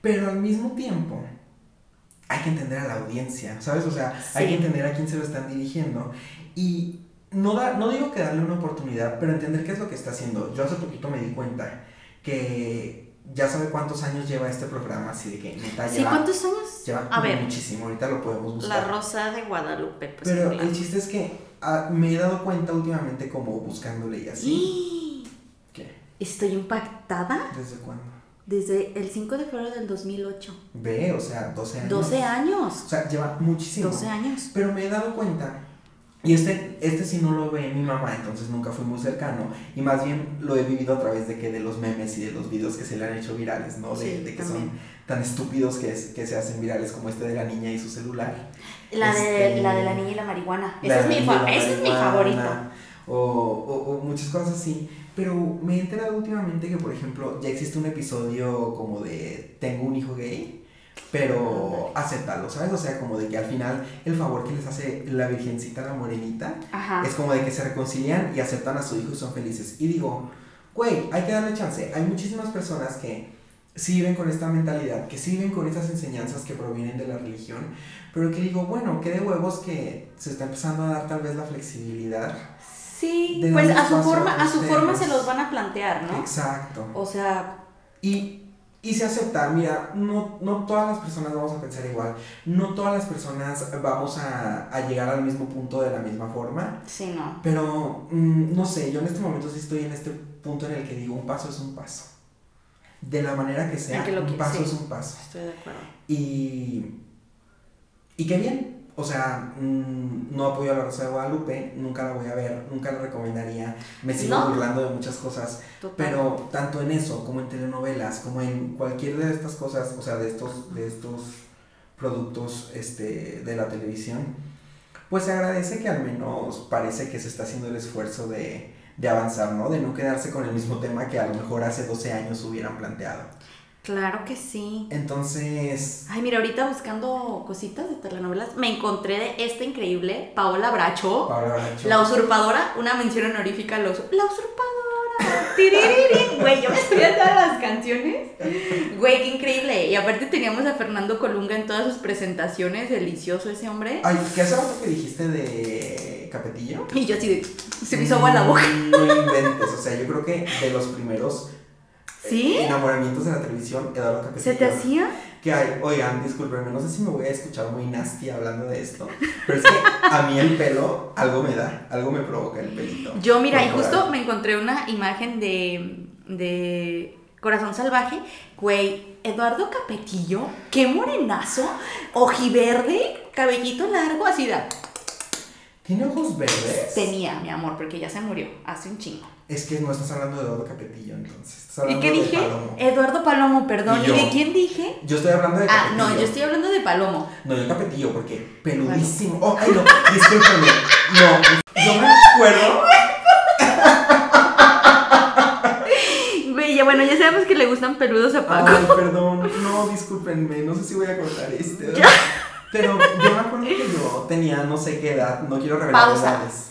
[0.00, 1.22] Pero al mismo tiempo,
[2.28, 3.84] hay que entender a la audiencia, ¿sabes?
[3.84, 6.12] O sea, hay que entender a quién se lo están dirigiendo.
[6.54, 7.00] Y
[7.32, 10.10] no, da, no digo que darle una oportunidad, pero entender qué es lo que está
[10.10, 10.54] haciendo.
[10.54, 11.84] Yo hace poquito me di cuenta
[12.22, 16.84] que ya sabe cuántos años lleva este programa, así de que neta ¿Sí, ¿cuántos años?
[16.86, 18.82] Lleva a ver, muchísimo, ahorita lo podemos buscar.
[18.82, 20.08] La Rosa de Guadalupe.
[20.08, 24.28] Pues pero el chiste es que Ah, me he dado cuenta últimamente como buscándole y
[24.28, 25.24] así.
[26.20, 28.02] Estoy impactada ¿Desde cuándo?
[28.44, 30.54] desde el 5 de febrero del 2008.
[30.74, 31.90] Ve, o sea, 12 años.
[31.90, 32.82] 12 años.
[32.84, 33.88] O sea, lleva muchísimo.
[33.88, 34.50] 12 años.
[34.52, 35.60] Pero me he dado cuenta,
[36.22, 39.44] y este, este sí no lo ve mi mamá, entonces nunca fui muy cercano,
[39.74, 42.32] y más bien lo he vivido a través de que de los memes y de
[42.32, 43.94] los videos que se le han hecho virales, ¿no?
[43.96, 44.68] De, Sí, de que también.
[44.68, 44.70] son
[45.06, 47.88] tan estúpidos que, es- que se hacen virales como este de la niña y su
[47.88, 48.50] celular.
[48.92, 50.74] La, de, Este, la de la niña y la marihuana.
[50.82, 52.42] Ese es, mi, fa- ese es mi favorito.
[53.06, 54.88] O, o- o muchas cosas así.
[55.16, 59.84] Pero me he enterado últimamente que, por ejemplo, ya existe un episodio como de Tengo
[59.84, 60.59] un hijo gay,
[61.12, 62.72] pero acéptalo, ¿sabes?
[62.72, 65.94] O sea, como de que al final el favor que les hace la virgencita, la
[65.94, 67.02] morenita, Ajá.
[67.06, 69.76] es como de que se reconcilian y aceptan a su hijo y son felices.
[69.80, 70.30] Y digo,
[70.74, 71.92] güey, hay que darle chance.
[71.94, 73.28] Hay muchísimas personas que
[73.74, 77.18] sí viven con esta mentalidad, que sí viven con esas enseñanzas que provienen de la
[77.18, 77.58] religión,
[78.12, 81.34] pero que digo, bueno, qué de huevos que se está empezando a dar tal vez
[81.36, 82.36] la flexibilidad.
[82.98, 86.02] Sí, pues a su a forma, a otros su forma se los van a plantear,
[86.02, 86.18] ¿no?
[86.18, 86.86] Exacto.
[86.92, 87.56] O sea,
[88.02, 88.49] Y,
[88.82, 92.14] y se acepta, mira, no, no todas las personas vamos a pensar igual,
[92.46, 96.82] no todas las personas vamos a, a llegar al mismo punto de la misma forma,
[96.86, 97.40] sí, no.
[97.42, 100.88] pero mm, no sé, yo en este momento sí estoy en este punto en el
[100.88, 102.04] que digo, un paso es un paso.
[103.02, 104.64] De la manera que sea, En que lo un que- paso sí.
[104.64, 105.16] es un paso.
[105.24, 105.80] Estoy de acuerdo.
[106.06, 106.94] Y,
[108.16, 108.79] y qué bien.
[109.00, 112.66] O sea, mm, no apoyo a la Rosa de Guadalupe, nunca la voy a ver,
[112.70, 113.76] nunca la recomendaría.
[114.02, 114.48] Me sigo No.
[114.50, 115.60] burlando de muchas cosas.
[115.80, 115.96] Total.
[115.96, 120.16] Pero tanto en eso, como en telenovelas, como en cualquier de estas cosas, o sea,
[120.16, 121.20] de estos, de estos
[121.98, 124.20] productos este, de la televisión,
[125.08, 129.08] pues se agradece que al menos parece que se está haciendo el esfuerzo de, de
[129.08, 129.68] avanzar, ¿no?
[129.68, 132.78] De no quedarse con el mismo tema que a lo mejor hace 12 años hubieran
[132.78, 133.22] planteado.
[133.82, 134.86] Claro que sí.
[134.90, 141.26] Entonces, Ay, mira, ahorita buscando cositas de telenovelas, me encontré de esta increíble Paola Bracho.
[141.28, 141.88] Paola Bracho.
[141.88, 144.60] La usurpadora, una mención honorífica a la, usur- la usurpadora.
[145.56, 146.40] Tiririrí.
[146.40, 148.28] Güey, yo me sabía todas las canciones.
[148.98, 149.86] Güey, qué increíble.
[149.88, 152.90] Y aparte teníamos a Fernando Colunga en todas sus presentaciones.
[152.90, 154.00] Delicioso ese hombre.
[154.04, 156.86] Ay, ¿qué hace rato que dijiste de Capetillo?
[156.94, 157.46] Y yo así de.
[157.86, 158.62] Se me hizo agua la boca.
[158.68, 161.50] No inventes, o sea, yo creo que de los primeros
[162.22, 162.56] ¿Sí?
[162.58, 164.52] eh, enamoramientos de la televisión, Eduardo Capetillo.
[164.52, 165.10] ¿Se te hacía?
[165.42, 168.82] Que hay, oigan, discúlpenme, no sé si me voy a escuchar muy nasty hablando de
[168.82, 169.08] esto,
[169.46, 173.14] pero es que a mí el pelo algo me da, algo me provoca el pelito.
[173.22, 176.06] Yo, mira, y justo me encontré una imagen de.
[176.26, 178.20] de Corazón Salvaje.
[178.58, 181.70] Güey, Eduardo Capetillo, qué morenazo,
[182.12, 184.56] ojiverde, cabellito largo, así de.
[185.82, 186.94] ¿Tiene ojos verdes?
[186.94, 189.26] Tenía, mi amor, porque ya se murió hace un chingo.
[189.50, 191.66] Es que no estás hablando de Eduardo Capetillo, entonces.
[191.68, 192.36] Estás ¿Y qué dije?
[192.36, 192.76] Palomo.
[192.78, 193.98] Eduardo Palomo, perdón.
[194.00, 194.14] Y ¿Y, yo.
[194.14, 194.96] de quién dije?
[195.04, 195.96] Yo estoy hablando de Ah, Capetillo.
[196.08, 197.28] no, yo estoy hablando de Palomo.
[197.44, 199.38] No, yo Capetillo, porque peludísimo.
[199.42, 199.82] Oh, ay, no,
[200.14, 200.66] discúlpenme.
[201.14, 202.82] No, yo me acuerdo.
[206.80, 208.68] Ya bueno, ya sabemos que le gustan peludos a Paco.
[208.68, 211.92] Ay, perdón, no, discúlpenme, no sé si voy a cortar este.
[212.72, 216.30] Pero yo me acuerdo que yo tenía no sé qué edad, no quiero revelar Pausa.
[216.36, 216.69] edades.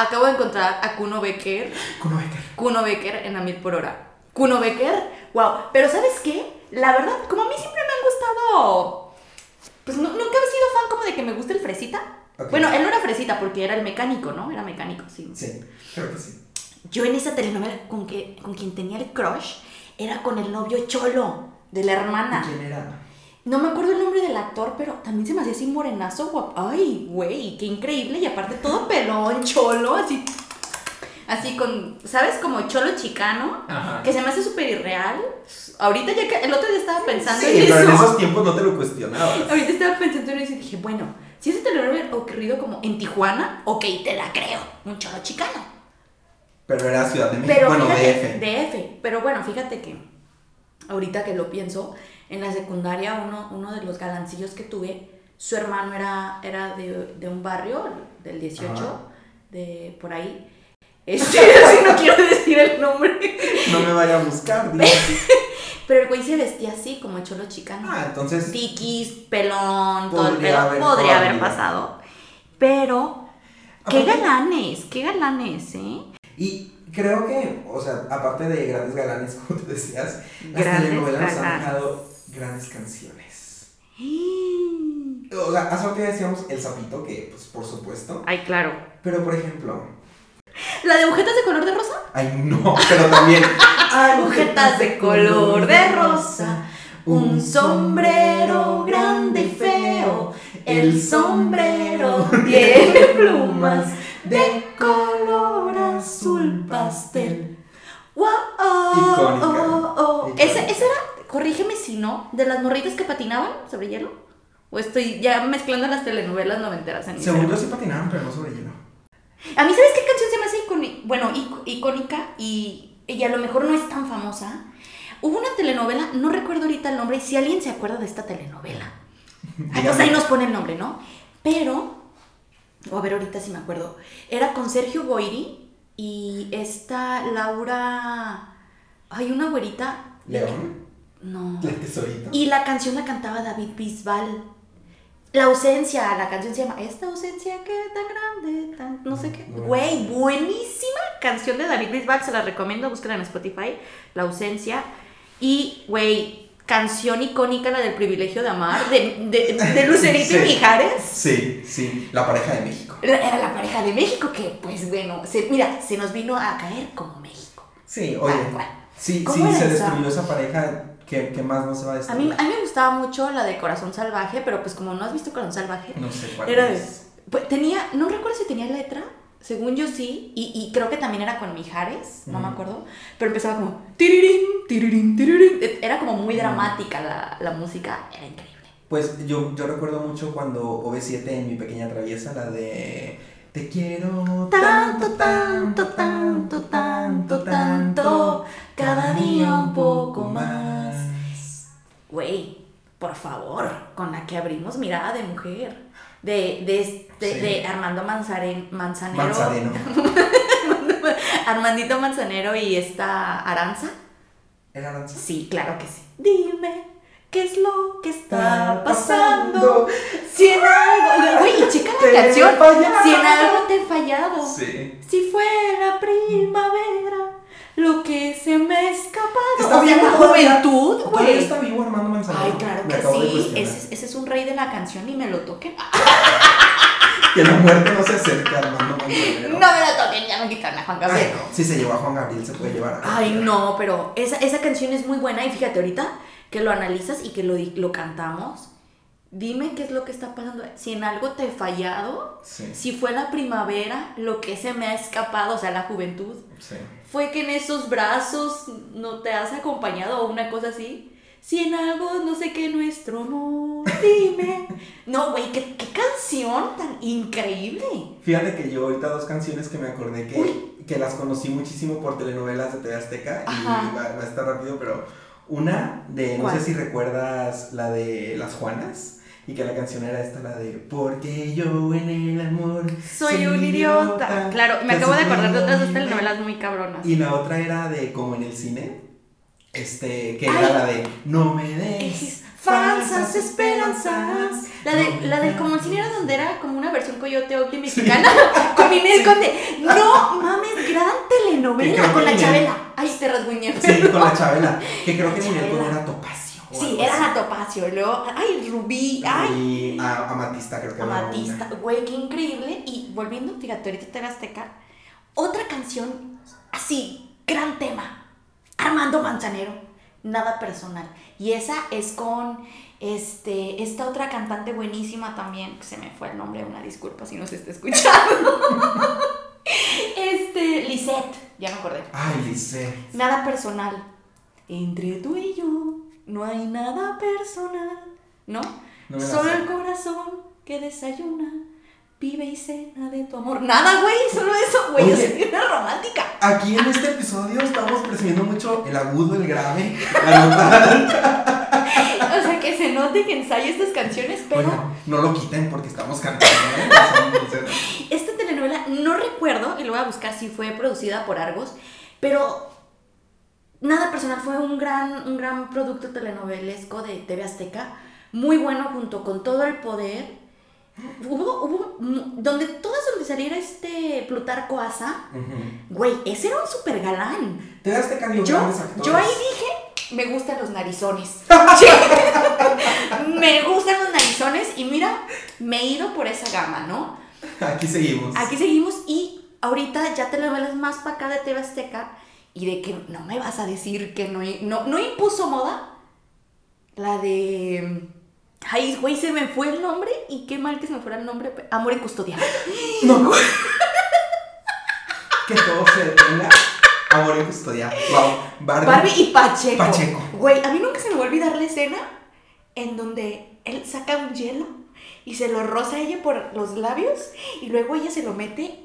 [0.00, 1.72] Acabo de encontrar a Kuno Becker.
[2.00, 2.40] Kuno Becker.
[2.56, 4.08] Kuno Becker en A Mil por Hora.
[4.32, 4.94] Kuno Becker,
[5.34, 5.52] wow.
[5.72, 6.46] Pero ¿sabes qué?
[6.70, 9.14] La verdad, como a mí siempre me han gustado.
[9.84, 12.00] Pues no- nunca he sido fan como de que me guste el fresita.
[12.50, 14.50] Bueno, él no era fresita porque era el mecánico, ¿no?
[14.50, 15.30] Era mecánico, sí.
[15.34, 15.60] Sí,
[15.94, 16.40] creo que sí.
[16.90, 19.56] Yo en esa telenovela con, que, con quien tenía el crush
[19.98, 22.42] era con el novio cholo de la hermana.
[22.46, 22.98] ¿Quién era?
[23.44, 26.52] No me acuerdo el nombre del actor, pero también se me hacía así morenazo, guapo.
[26.60, 28.18] Ay, güey, qué increíble.
[28.18, 30.24] Y aparte todo pelón, cholo, así.
[31.26, 32.34] Así con, ¿sabes?
[32.42, 33.62] Como cholo chicano.
[33.68, 34.02] Ajá.
[34.02, 35.20] Que se me hace súper irreal.
[35.78, 37.88] Ahorita ya que el otro día estaba pensando Sí, en pero eso.
[37.88, 39.48] en esos tiempos no te lo cuestionabas.
[39.48, 41.06] Ahorita estaba pensando en eso y dije, bueno,
[41.38, 44.58] si ese te lo hubiera ocurrido como en Tijuana, ok, te la creo.
[44.84, 45.64] Un cholo chicano.
[46.66, 48.74] Pero era Ciudad de México, Pero bueno, fíjate, DF.
[48.74, 49.00] DF.
[49.00, 49.96] Pero bueno, fíjate que
[50.88, 51.94] ahorita que lo pienso,
[52.30, 57.14] en la secundaria uno, uno de los galancillos que tuve, su hermano era, era de,
[57.18, 57.84] de un barrio,
[58.24, 59.00] del 18, Ajá.
[59.50, 60.46] de por ahí.
[61.06, 63.36] Este, así no quiero decir el nombre.
[63.72, 64.90] No me vaya a buscar, Dios.
[65.88, 67.88] Pero el güey se vestía así, como cholo chicano.
[67.90, 68.52] Ah, entonces.
[68.52, 71.98] Tiquis, pelón, todo el haber Podría haber pasado.
[72.58, 73.28] Pero,
[73.88, 76.00] qué Aparte- galanes, qué galanes, ¿eh?
[76.36, 80.22] Y creo que, o sea, aparte de grandes galanes, como te decías,
[80.52, 83.68] las telenovelas han dejado grandes canciones.
[85.32, 88.22] O sea, hace rato ya decíamos El Sapito, que, pues, por supuesto.
[88.26, 88.72] Ay, claro.
[89.02, 89.82] Pero, por ejemplo,
[90.84, 91.94] ¿La de agujetas de color de rosa?
[92.12, 93.42] ay, no, pero también.
[93.92, 96.64] Agujetas de color de rosa,
[97.06, 100.32] un sombrero grande y feo.
[100.64, 103.86] El sombrero tiene plumas
[104.24, 107.56] de color azul pastel.
[108.14, 108.26] Wow,
[108.58, 109.46] oh, Icónica.
[109.46, 110.28] oh, oh.
[110.28, 110.44] Icónica.
[110.44, 110.94] Esa, esa era,
[111.30, 114.12] corrígeme si no, de las morritas que patinaban sobre hielo.
[114.70, 118.50] O estoy ya mezclando las telenovelas noventeras en Según yo sí patinaban, pero no sobre
[118.50, 118.70] hielo.
[119.56, 121.00] A mí, ¿sabes qué canción se me hace icónica?
[121.04, 124.64] Bueno, ic- icónica y, y a lo mejor no es tan famosa.
[125.22, 128.24] Hubo una telenovela, no recuerdo ahorita el nombre, y si alguien se acuerda de esta
[128.26, 128.90] telenovela.
[129.72, 130.98] Ay, pues ahí nos pone el nombre, ¿no?
[131.42, 131.96] Pero,
[132.90, 133.96] o a ver ahorita si me acuerdo,
[134.28, 138.54] era con Sergio Goyri y esta Laura,
[139.10, 140.04] hay una güerita.
[140.28, 140.79] León,
[141.22, 141.60] No.
[142.32, 144.44] Y la canción la cantaba David Bisbal.
[145.32, 148.04] La ausencia, la canción se llama Esta ausencia que tan
[148.50, 149.46] grande, tan no sé qué.
[149.48, 153.76] No, no Güey, buenísima canción de David Bisbal, se la recomiendo, búsquela en Spotify,
[154.14, 154.82] La ausencia.
[155.38, 160.40] Y, güey, canción icónica, la del privilegio de amar, de, de, de Lucerito y.
[160.54, 161.02] Mijares.
[161.02, 162.96] Sí, sí, la pareja de México.
[163.02, 166.88] Era la pareja de México que, pues bueno, se, mira, se nos vino a caer
[166.94, 167.64] como México.
[167.86, 168.34] Sí, oye.
[168.34, 168.66] Tal cual.
[168.96, 170.89] Sí, ¿Cómo sí, se destruyó esa pareja.
[171.10, 173.58] ¿Qué, qué más no se va a mí, a mí me gustaba mucho la de
[173.58, 176.76] Corazón Salvaje, pero pues como no has visto Corazón Salvaje, No sé cuál Era de-
[176.76, 177.08] es.
[177.28, 179.02] Pues, tenía, no recuerdo si tenía letra,
[179.40, 182.84] según yo sí, y, y creo que también era con Mijares, no me acuerdo,
[183.18, 185.58] pero empezaba como tirirín, tirirín, tirirín.
[185.60, 188.68] E- Era como muy dramática la, la música, era increíble.
[188.88, 193.18] Pues yo, yo recuerdo mucho cuando OV7 en mi pequeña traviesa, la de
[193.52, 198.44] Te quiero Tanto, tanto, tanto, tanto, tanto,
[198.80, 200.94] cada día un poco más.
[202.08, 202.58] Güey,
[202.98, 205.90] por favor, con la que abrimos mirada de mujer.
[206.22, 207.40] De, de, de, Sí.
[207.40, 209.22] de Armando Manzaren, Manzanero.
[209.24, 209.72] Manzareno.
[211.46, 213.88] Armandito Manzanero y esta Aranza.
[214.74, 215.16] ¿Era Aranza?
[215.18, 216.02] Sí, claro que sí.
[216.18, 216.84] Dime,
[217.30, 219.86] ¿qué es lo que está pasando?
[220.32, 221.38] Si en algo.
[221.40, 222.50] Güey, checa la canción.
[223.02, 224.46] Si en algo te he fallado.
[224.46, 225.00] Sí.
[225.08, 225.44] Si fue
[225.80, 227.38] la primavera
[227.80, 229.30] lo que se me ha escapado.
[229.58, 231.38] Está o sea, la juventud, ¿Todavía güey.
[231.44, 232.44] está vivo Armando Manzanero?
[232.44, 233.52] Ay, claro Me que sí.
[233.56, 235.74] Ese, es- ese es un rey de la canción y me lo toquen.
[237.34, 239.48] Que la muerte no se acerque a Armando Manzanero.
[239.50, 241.30] No me lo toquen, ya me quitan a Juan Ay, Gabriel.
[241.36, 241.54] no.
[241.54, 244.58] Si se llevó a Juan Gabriel, se puede llevar a Ay, no, pero esa, esa
[244.60, 246.08] canción es muy buena y fíjate ahorita
[246.50, 248.68] que lo analizas y que lo, lo cantamos.
[249.32, 250.64] Dime qué es lo que está pasando.
[250.74, 254.86] Si en algo te he fallado, Sí, si fue la primavera lo que se me
[254.88, 256.74] ha escapado, o sea, la juventud, sí.
[257.10, 261.06] fue que en esos brazos no te has acompañado o una cosa así.
[261.40, 264.66] Si en algo no sé qué nuestro amor, dime.
[265.06, 267.84] No, güey, ¿qué, qué canción tan increíble.
[268.22, 272.18] Fíjate que yo ahorita dos canciones que me acordé que, que las conocí muchísimo por
[272.18, 273.92] telenovelas de TV Azteca y Ajá.
[273.96, 275.04] va, va a estar rápido, pero
[275.48, 276.58] una de, no ¿Cuál?
[276.58, 280.70] sé si recuerdas la de Las Juanas y que la canción era esta, la de
[280.72, 284.48] Porque yo en el amor Soy un idiota.
[284.52, 287.04] Claro, me acabo de acordar de otras dos telenovelas muy cabronas.
[287.04, 289.00] Y la otra era de como en el cine,
[289.72, 290.56] este, que Ay.
[290.58, 294.68] era la de No me des Es falsas esperanzas.
[294.84, 295.60] La, de, No la del des".
[295.60, 298.28] como el cine era donde era como una versión coyote Oakley mexicana
[298.76, 299.52] con Inés Conde.
[299.80, 302.76] No mames, gran telenovela con la Ninel- Chabela.
[302.96, 303.74] Ay, te rasguñé.
[303.80, 305.86] Sí, con la Chabela, que creo que Miguel Chabela.
[305.90, 306.49] era Topacio.
[306.72, 307.22] Sí, era así.
[307.22, 307.88] la Topacio.
[307.88, 309.22] y Luego, ay, Rubí.
[309.26, 311.68] Ay, Y a, Amatista creo que Amatista.
[311.80, 312.82] Güey, qué increíble.
[312.86, 314.72] Y volviendo, fíjate, ahorita te Azteca.
[315.34, 316.38] Otra canción
[316.72, 318.24] así, gran tema.
[318.76, 319.72] Armando Manzanero.
[320.22, 321.08] Nada personal.
[321.38, 322.66] Y esa es con
[323.00, 325.78] este, esta otra cantante buenísima también.
[325.78, 328.60] que Se me fue el nombre, una disculpa si no se está escuchando.
[330.16, 332.04] este, Lisette, ya me acordé.
[332.12, 332.94] Ay, Lice.
[333.14, 334.04] Nada personal.
[334.68, 338.04] Entre tú y yo no hay nada personal.
[338.46, 338.60] ¿No?
[339.18, 341.52] Solo el corazón que desayuna,
[342.20, 343.60] vive y cena de tu amor.
[343.62, 345.08] Nada, güey, solo eso, güey.
[345.08, 346.24] Yo soy una romántica.
[346.40, 351.46] Aquí en este episodio estamos presumiendo mucho el agudo, el grave, la nota alta.
[352.20, 355.88] O sea, que se note que ensayo estas canciones, pero Oigan, no lo quiten porque
[355.88, 358.06] estamos cantando, ¿eh?
[358.10, 361.74] Esta telenovela no recuerdo, y lo voy a buscar si fue producida por Argos,
[362.20, 362.70] pero
[363.80, 367.94] nada personal, fue un gran, un gran producto telenovelesco de TV Azteca,
[368.32, 370.38] muy bueno junto con todo el poder.
[371.24, 375.24] Hubo, hubo, donde todas donde saliera este Plutarco Asa,
[375.88, 377.80] güey, ese era un super galán.
[377.82, 379.06] Te das te cambio Yo, grandes actores.
[379.06, 381.44] yo ahí dije, me gustan los narizones.
[383.28, 385.26] me gustan los narizones y mira,
[385.58, 387.18] me he ido por esa gama, ¿no?
[387.60, 388.36] Aquí seguimos.
[388.36, 392.10] Aquí seguimos y ahorita ya telenovelas más para acá de TV Azteca
[392.54, 395.94] y de que no me vas a decir que no, no, no impuso moda.
[396.96, 398.08] La de...
[398.70, 401.24] Ay, güey, se me fue el nombre y qué mal que se me fuera el
[401.24, 401.52] nombre.
[401.70, 402.36] Amor en custodia.
[403.02, 403.30] No.
[405.48, 406.48] que todo se detenga.
[407.10, 407.92] Amor en custodia.
[408.10, 408.36] Wow.
[408.60, 408.86] Barbie.
[408.86, 409.78] Barbie y Pacheco.
[409.78, 410.22] Pacheco.
[410.34, 411.96] Güey, a mí nunca se me va a olvidar la escena
[412.74, 414.66] en donde él saca un hielo
[415.24, 417.30] y se lo roza a ella por los labios
[417.62, 418.78] y luego ella se lo mete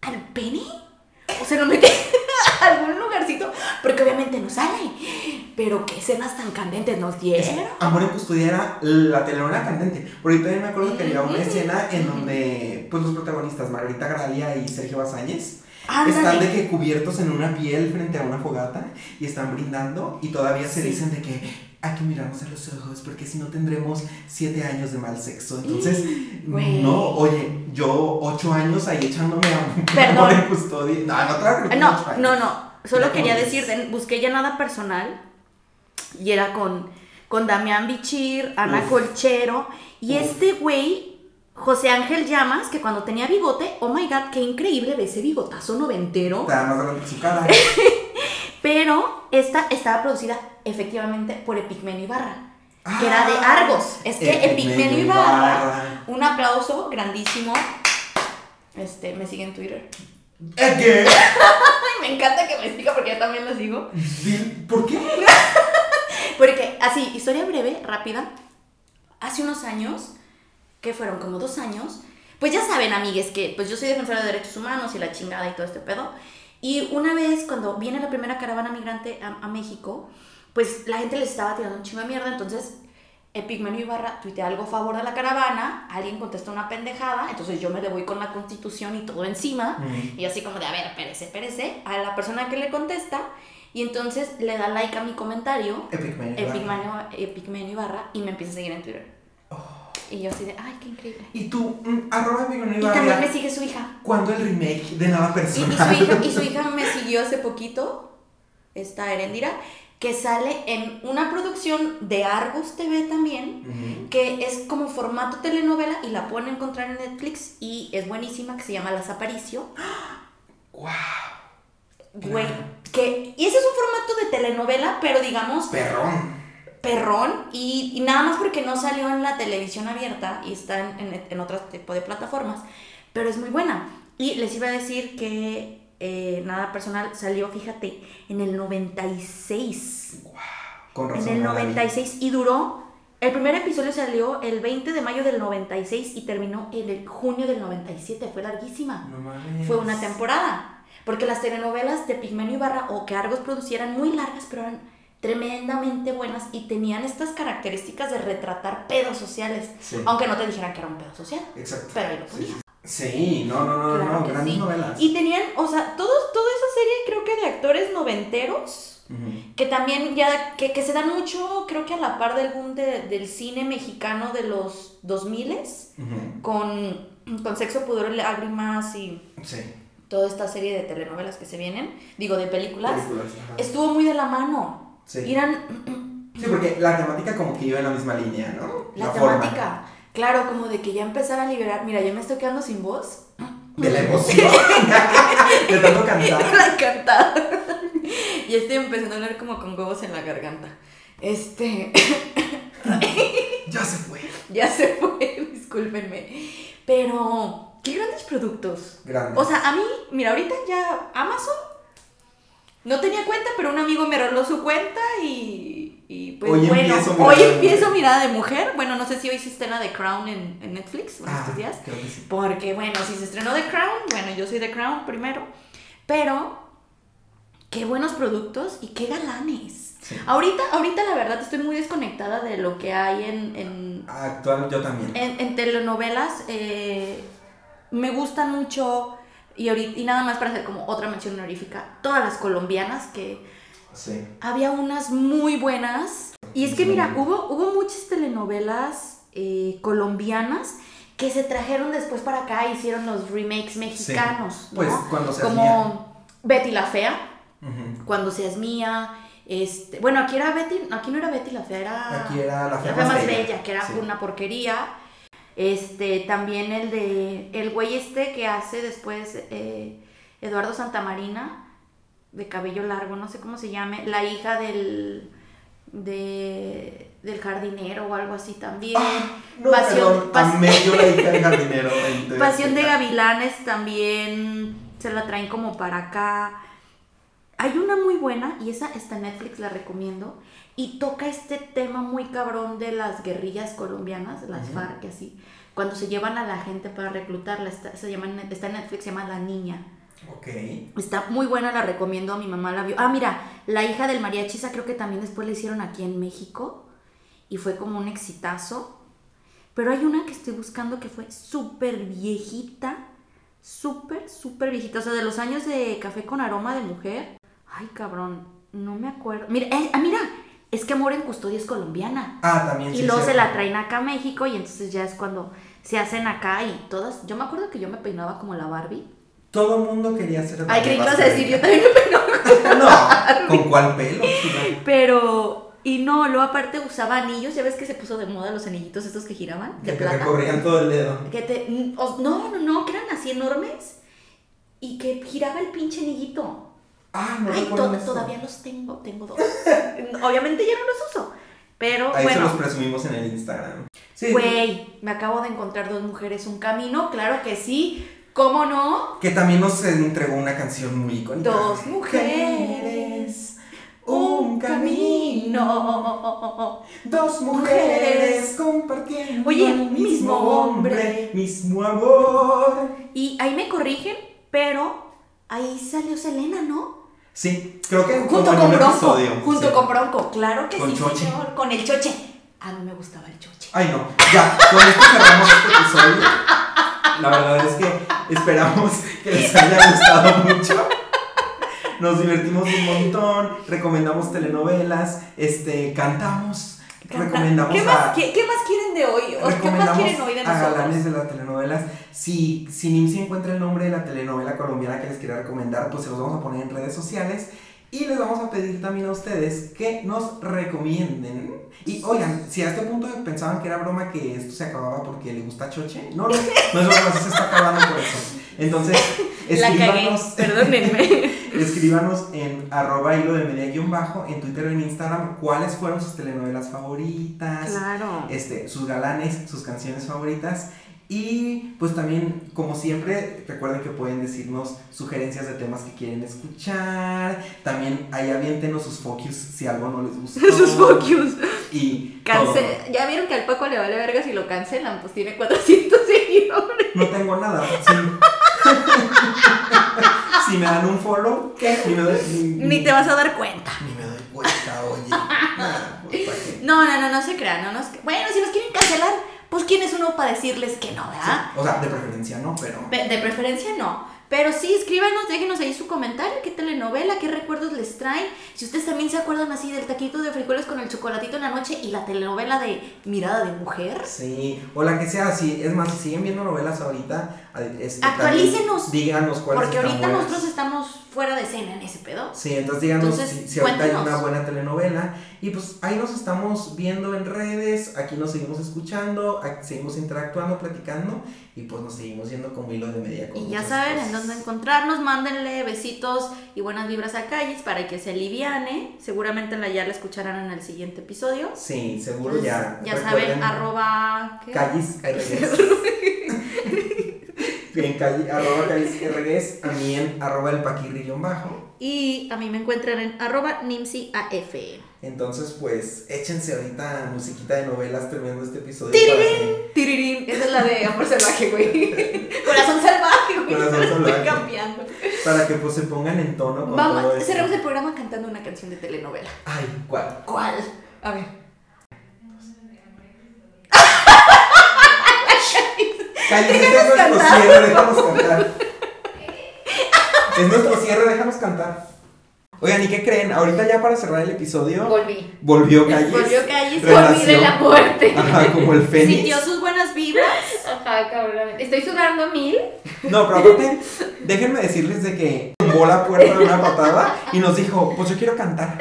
[0.00, 0.62] al pene
[1.40, 1.86] o se lo mete
[2.60, 3.52] algún lugarcito
[3.82, 4.90] porque obviamente no sale.
[5.56, 7.64] Pero qué escenas tan candentes nos Es- dieron.
[7.80, 10.10] Amor en custodia era la telenovela candente.
[10.22, 14.56] Porque también me acuerdo que había una escena en donde pues los protagonistas, Margarita Gralia
[14.56, 16.46] y Sergio Bazáñez, están Ándale.
[16.46, 18.86] de que cubiertos en una piel frente a una fogata
[19.20, 20.88] y están brindando y todavía se Sí.
[20.88, 21.40] dicen de que
[21.84, 25.58] hay que mirarnos a los ojos porque si no tendremos siete años de mal sexo.
[25.62, 26.04] Entonces,
[26.46, 30.96] no, oye, yo ocho años ahí echándome a en custodia.
[31.06, 32.74] No, no, no, No, no, no.
[32.84, 33.78] Solo quería cómo decir, dices.
[33.78, 35.20] de- busqué ya nada personal
[36.18, 36.88] y era con,
[37.28, 38.90] con Damián Bichir, Ana Uf.
[38.90, 39.66] Colchero
[40.00, 40.22] y Uf.
[40.22, 41.18] este güey,
[41.54, 45.78] José Ángel Llamas, que cuando tenía bigote, oh my god, qué increíble ve ese bigotazo
[45.78, 46.42] noventero.
[46.42, 47.46] Está más grande que su cara.
[48.64, 52.34] Pero esta estaba producida efectivamente por Epigmenio Ibarra,
[52.98, 53.98] que era de Ah, Argos.
[54.04, 56.02] Es que Epigmenio Ibarra, Ibarra.
[56.06, 57.52] un aplauso grandísimo.
[58.74, 59.90] Este, me sigue en Twitter.
[60.56, 61.06] ¿Eh, ¿Qué?
[62.00, 63.90] Me encanta que me siga porque yo también lo sigo.
[64.68, 64.98] ¿Por qué?
[66.38, 68.30] Porque, así, historia breve, rápida.
[69.20, 70.14] Hace unos años,
[70.80, 72.00] que fueron como dos años,
[72.40, 75.48] pues ya saben, amigues, que pues yo soy defensora de derechos humanos y la chingada
[75.48, 76.10] y todo este pedo.
[76.64, 80.08] Y una vez, cuando viene la primera caravana migrante a, a México,
[80.54, 82.32] pues la gente les estaba tirando un chingo de mierda.
[82.32, 82.78] Entonces,
[83.34, 87.68] Epigmenio Ibarra tuitea algo a favor de la caravana, alguien contesta una pendejada, entonces yo
[87.68, 89.76] me le voy con la constitución y todo encima.
[89.78, 90.18] Mm.
[90.18, 93.20] Y así como de, a ver, espérese, espérese, a la persona que le contesta.
[93.74, 96.48] Y entonces le da like a mi comentario, Epigmenio Ibarra.
[96.48, 99.23] Epigmenio, Epigmenio Ibarra, y me empieza a seguir en Twitter.
[100.14, 101.26] Y yo así de, ay, qué increíble.
[101.32, 103.98] Y tú, mm, arroba Epigmenio Y también me sigue su hija.
[104.02, 105.96] ¿Cuándo el remake de Nada Y, y Personal?
[105.96, 106.20] su hija.
[106.24, 108.16] Y su hija me siguió hace poquito,
[108.74, 109.50] esta Erendira,
[109.98, 116.08] que sale en una producción de Argos TV también, que es como formato telenovela y
[116.10, 119.66] la pueden encontrar en Netflix y es buenísima, que se llama Las Aparicio.
[120.72, 120.92] Guau.
[122.14, 122.64] Güey, Claro.
[122.92, 123.34] que...
[123.36, 125.66] Y ese es un formato de telenovela, pero digamos...
[125.68, 126.43] Perrón.
[126.94, 130.98] Perrón y, y nada más porque no salió en la televisión abierta y está en,
[131.00, 132.60] en, en otro tipo de plataformas,
[133.12, 133.88] pero es muy buena.
[134.18, 140.22] Y les iba a decir que eh, nada personal salió, fíjate, en el 96.
[140.92, 141.28] Con razón.
[141.28, 141.66] En el no la vi.
[141.68, 142.84] 96 y duró,
[143.20, 147.46] el primer episodio salió el 20 de mayo del 96 y terminó en el junio
[147.46, 149.66] del 97, fue larguísima No mames.
[149.66, 150.70] fue una temporada.
[151.04, 154.80] Porque las telenovelas de Pigmenio Ibarra o que Argos producieran muy largas, pero eran
[155.24, 159.70] tremendamente buenas y tenían estas características de retratar pedos sociales.
[159.80, 159.96] Sí.
[160.04, 161.40] Aunque no te dijeran que era un pedo social.
[161.56, 161.88] Exacto.
[161.94, 162.54] Pero ahí lo Sí, ponían.
[162.54, 162.60] sí.
[163.08, 164.60] Sí, no, no, no, Claro no, grandes sí.
[164.60, 165.00] novelas.
[165.00, 168.90] Y tenían, o sea, todos, toda esa serie creo que de actores noventeros,
[169.56, 172.74] que también ya, que, que se dan mucho, creo que a la par del boom
[172.74, 175.52] de- del cine mexicano de los 2000
[175.98, 176.42] Ujú.
[176.42, 177.06] con,
[177.42, 179.58] con Sexo, Pudor y Lágrimas y Sí.
[180.08, 183.00] toda esta serie de telenovelas que se vienen, digo, de películas,
[183.58, 184.83] estuvo muy de la mano.
[185.06, 185.20] Sí.
[185.20, 185.56] Y eran
[186.38, 188.90] Sí, porque la temática como que iba en la misma línea, ¿no?
[188.96, 191.84] la, temática, claro, como de que ya empezar a liberar.
[191.84, 193.26] Mira, yo me estoy quedando sin voz.
[193.76, 194.52] De la emoción.
[195.68, 196.54] de tanto cantar.
[196.56, 197.34] la cantada.
[198.48, 200.68] y estoy empezando a hablar como con huevos en la garganta.
[201.20, 201.92] Este,
[203.68, 204.20] Ya se fue.
[204.50, 206.50] ya se fue, discúlpenme.
[206.86, 209.00] Pero, qué grandes productos.
[209.04, 209.40] Grande.
[209.40, 209.82] O sea, a mí,
[210.12, 211.56] mira, ahorita ya Amazon
[212.84, 216.82] no tenía cuenta, pero un amigo me roló su cuenta y, y pues Hoy bueno,
[216.82, 217.92] empiezo hoy Mirada empiezo Mujer.
[217.94, 218.72] Mirada de Mujer.
[218.76, 221.56] Bueno, no sé si hoy se estrena The Crown en, en Netflix en ah, estos
[221.56, 221.76] días.
[221.84, 222.26] creo que sí.
[222.28, 225.46] Porque, bueno, si se estrenó The Crown, bueno, yo soy The Crown primero.
[226.06, 226.58] Pero,
[227.70, 229.94] qué buenos productos y qué galanes.
[230.02, 230.16] Sí.
[230.26, 234.82] Ahorita, ahorita la verdad estoy muy desconectada de lo que hay en, en, Actual yo
[234.82, 235.16] también.
[235.16, 236.44] en, en telenovelas.
[236.48, 237.24] eh,
[237.90, 239.16] me gustan mucho,
[239.56, 243.44] y, ahorita, y nada más para hacer como otra mención honorífica, todas las colombianas que
[243.92, 244.26] Sí.
[244.40, 246.34] había unas muy buenas.
[246.52, 246.90] Y es que Sí.
[246.90, 250.76] mira, hubo, hubo muchas telenovelas eh, colombianas
[251.16, 254.68] que se trajeron después para acá e hicieron los remakes mexicanos.
[254.72, 254.76] ¿no?
[254.76, 257.16] Pues cuando se Como Betty la Fea.
[258.04, 259.10] Cuando seas mía.
[259.46, 262.70] Este, bueno, aquí era Betty, aquí no era Betty la Fea, era Aquí era la
[262.70, 263.38] la fea más más bella.
[263.38, 263.92] bella, que era Sí.
[264.00, 264.76] una porquería.
[265.56, 270.00] Este, también el de el güey este que hace después eh,
[270.40, 271.66] Eduardo Santamarina,
[272.32, 275.30] de cabello largo, no sé cómo se llame, la hija del
[275.92, 278.96] de, del jardinero o algo así también.
[279.00, 281.90] Ah, no, Pasión- del jardinero.
[282.38, 282.82] Pasión de.
[282.82, 286.60] Gavilanes también se la traen como para acá.
[287.56, 290.42] Hay una muy buena, y esa está en Netflix, la recomiendo,
[290.76, 294.70] y toca este tema muy cabrón de las guerrillas colombianas, las.
[294.70, 295.38] FARC y así,
[295.74, 299.10] cuando se llevan a la gente para reclutarla, está, se llama, está en Netflix, se
[299.10, 299.86] llama La Niña.
[300.32, 300.46] Ok.
[300.96, 302.96] Está muy buena, la recomiendo, mi mamá la vio.
[302.98, 306.18] Ah, mira, la hija del mariachi, esa creo que también después la hicieron aquí en
[306.18, 306.86] México
[307.48, 309.00] y fue como un exitazo.
[309.74, 313.08] Pero hay una que estoy buscando que fue súper viejita,
[313.60, 317.38] súper, súper viejita, o sea, de los años de Café con Aroma de Mujer.
[317.66, 319.46] Ay, cabrón, no me acuerdo.
[319.48, 320.20] Mira, eh, ah, mira,
[320.74, 322.38] es que Amor en Custodia es colombiana.
[322.42, 323.06] Ah, también Y sí.
[323.06, 325.52] luego se la traen acá a México y entonces ya es cuando
[325.82, 327.26] se hacen acá y todas.
[327.26, 329.06] Yo me acuerdo que yo me peinaba como la Barbie.
[329.50, 332.24] Todo el mundo quería ser Ay, creí que ibas a decir, yo también me peinaba.
[333.44, 334.24] No, ¿con cuál pelo?
[334.84, 338.66] Pero, y no, luego aparte usaba anillos, ya ves que se puso de moda los
[338.66, 340.18] anillitos estos que giraban, de Que te plata.
[340.18, 341.18] recorrían todo el dedo.
[341.30, 344.00] Que te, mm, no, no, no, que eran así enormes
[344.80, 346.73] y que giraba el pinche anillito.
[347.16, 348.06] Ah, no Ay, recuerdo to- eso.
[348.06, 349.38] todavía los tengo, tengo dos.
[350.22, 351.32] Obviamente ya no los uso,
[351.78, 352.58] pero Ahí se los bueno.
[352.58, 353.86] presumimos en el Instagram.
[354.14, 354.32] Sí.
[354.32, 359.18] Güey, me acabo de encontrar dos mujeres, un camino, claro que sí, ¿cómo no?
[359.20, 361.50] Que también nos entregó una canción muy icónica.
[361.50, 363.58] Dos mujeres,
[364.06, 366.82] un camino.
[367.04, 371.30] Dos mujeres compartiendo Oye, el mismo mismo hombre, hombre.
[371.34, 372.88] mismo amor.
[373.14, 374.16] Y ahí me corrigen,
[374.50, 375.04] pero
[375.48, 376.93] ahí salió Selena, ¿no?
[377.34, 378.90] Sí, creo que Junto con Bronco.
[378.92, 379.30] episodio.
[379.44, 379.74] Junto sí.
[379.74, 381.24] con Bronco, claro que Con sí, Choche.
[381.24, 381.54] señor.
[381.54, 382.14] Con el choche.
[382.60, 383.68] A mí me gustaba el choche.
[383.72, 384.06] Ay, no.
[384.32, 386.28] Ya, con esto cerramos este episodio.
[387.20, 388.92] La verdad es que esperamos
[389.24, 390.88] que les haya gustado mucho.
[392.00, 396.73] Nos divertimos un montón, recomendamos telenovelas, este, cantamos, Canta-
[397.08, 399.34] recomendamos ¿Qué a, más, qué, qué más quieren de hoy?
[399.36, 401.04] ¿O ¿Qué más quieren hoy de a galanes nosotros?
[401.04, 401.82] de las telenovelas.
[402.12, 406.04] Si, si Nimsi encuentra el nombre de la telenovela colombiana que les quiera recomendar, pues
[406.04, 407.48] se los vamos a poner en redes sociales.
[407.90, 411.54] Y les vamos a pedir también a ustedes que nos recomienden.
[411.86, 415.32] Y oigan, si a este punto pensaban que era broma que esto se acababa porque
[415.32, 418.18] le gusta Choche, no, no, no es broma, se está acabando por eso.
[418.58, 418.96] Entonces,
[419.50, 421.30] La cagué, perdónenme.
[421.62, 426.00] escríbanos en arroba hilo de media guion bajo, en Twitter o en Instagram, cuáles fueron
[426.00, 428.26] sus telenovelas favoritas claro.
[428.28, 430.70] este, sus galanes, sus canciones favoritas.
[431.06, 437.44] Y pues también, como siempre, recuerden que pueden decirnos sugerencias de temas que quieren escuchar.
[437.62, 440.40] También ahí aviéntenos sus focus si algo no les gustó.
[440.56, 441.34] Sus focus.
[441.72, 442.54] Y todo.
[442.90, 446.86] Ya vieron que al Paco le vale verga si lo cancelan, pues tiene 400 seguidores.
[446.94, 447.66] No tengo nada.
[447.86, 447.94] sí.
[450.48, 451.78] si me dan un follow, ¿qué?
[451.86, 453.72] Ni me doy, ni, Ni te vas a dar cuenta.
[453.86, 455.02] Ni me doy cuenta, oye.
[455.58, 456.62] Nada, pues.
[456.62, 457.64] No, no, no, no se crean.
[457.64, 457.86] No nos...
[458.02, 459.12] Bueno, si nos quieren cancelar,
[459.48, 461.50] pues quién es uno para decirles que no, ¿verdad?
[461.56, 462.88] O sea, de preferencia no, pero.
[462.90, 464.12] Pe- De preferencia no.
[464.30, 468.24] Pero sí, escríbanos, déjenos ahí su comentario, qué telenovela, qué recuerdos les traen.
[468.54, 471.50] Si ustedes también se acuerdan así del taquito de frijoles con el chocolatito en la
[471.50, 474.02] noche y la telenovela de Mirada de Mujer.
[474.04, 477.43] Sí, o la que sea, sí, es más, si siguen viendo novelas ahorita,
[477.80, 478.90] este, Actualícenos.
[478.90, 480.22] Díganos cuáles Porque están ahorita buenas.
[480.24, 482.30] nosotros estamos fuera de escena en ese pedo.
[482.34, 485.14] Sí, entonces díganos Entonces, si, si ahorita hay una buena telenovela.
[485.40, 491.22] Y pues ahí nos estamos viendo en redes, aquí nos seguimos escuchando, seguimos interactuando, platicando
[491.54, 494.32] y pues nos seguimos yendo como hilo de media con Y ya saben en dónde
[494.32, 498.96] encontrarnos, mándenle besitos y buenas vibras a Calles para que se aliviane.
[498.98, 501.50] Seguramente la ya la escucharán en el siguiente episodio.
[501.54, 502.80] Sí, seguro Entonces, ya.
[502.84, 504.40] Ya saben, arroba...
[504.44, 504.52] ¿qué?
[504.52, 505.60] Callis RGs.
[507.82, 511.74] en calle, arroba callis RGs, a mí en arroba el paquirrillón bajo.
[511.80, 514.32] Y a mí me encuentran en arroba nimsiaf.
[515.02, 518.92] Entonces, pues, échense ahorita musiquita de novelas terminando este episodio.
[518.92, 522.28] que- Tirirín, esa es la de Amor Salvaje, güey.
[522.44, 523.54] Corazón salvaje, güey.
[523.54, 524.10] Corazón salvaje.
[524.10, 524.84] Estoy cambiando.
[525.24, 527.26] Para que pues se pongan en tono con todo Vamos, esto.
[527.26, 529.28] cerramos el programa cantando una canción de telenovela.
[529.44, 530.22] Ay, ¿cuál?
[530.24, 530.54] ¿Cuál?
[531.02, 531.43] A ver.
[536.28, 537.42] Cállate, este es nuestro cantar.
[537.42, 538.50] cierre, déjanos cantar.
[540.38, 541.86] Es nuestro cierre, déjanos cantar.
[542.60, 543.32] Oigan, ¿y qué creen?
[543.32, 545.30] Ahorita ya para cerrar el episodio, Volví.
[545.42, 546.10] volvió Calles.
[546.10, 546.82] Volvió Calles.
[546.82, 547.18] Relación.
[547.18, 548.14] Volví de la muerte.
[548.16, 549.16] Ajá, como el fénix.
[549.16, 550.26] Sintió sus buenas vibras.
[550.66, 551.50] Ajá, cabrón.
[551.58, 552.56] Estoy sudando mil.
[553.02, 553.78] No, pero aparte,
[554.24, 558.16] déjenme decirles de que tumbó la puerta de una patada y nos dijo, pues yo
[558.16, 558.78] quiero cantar.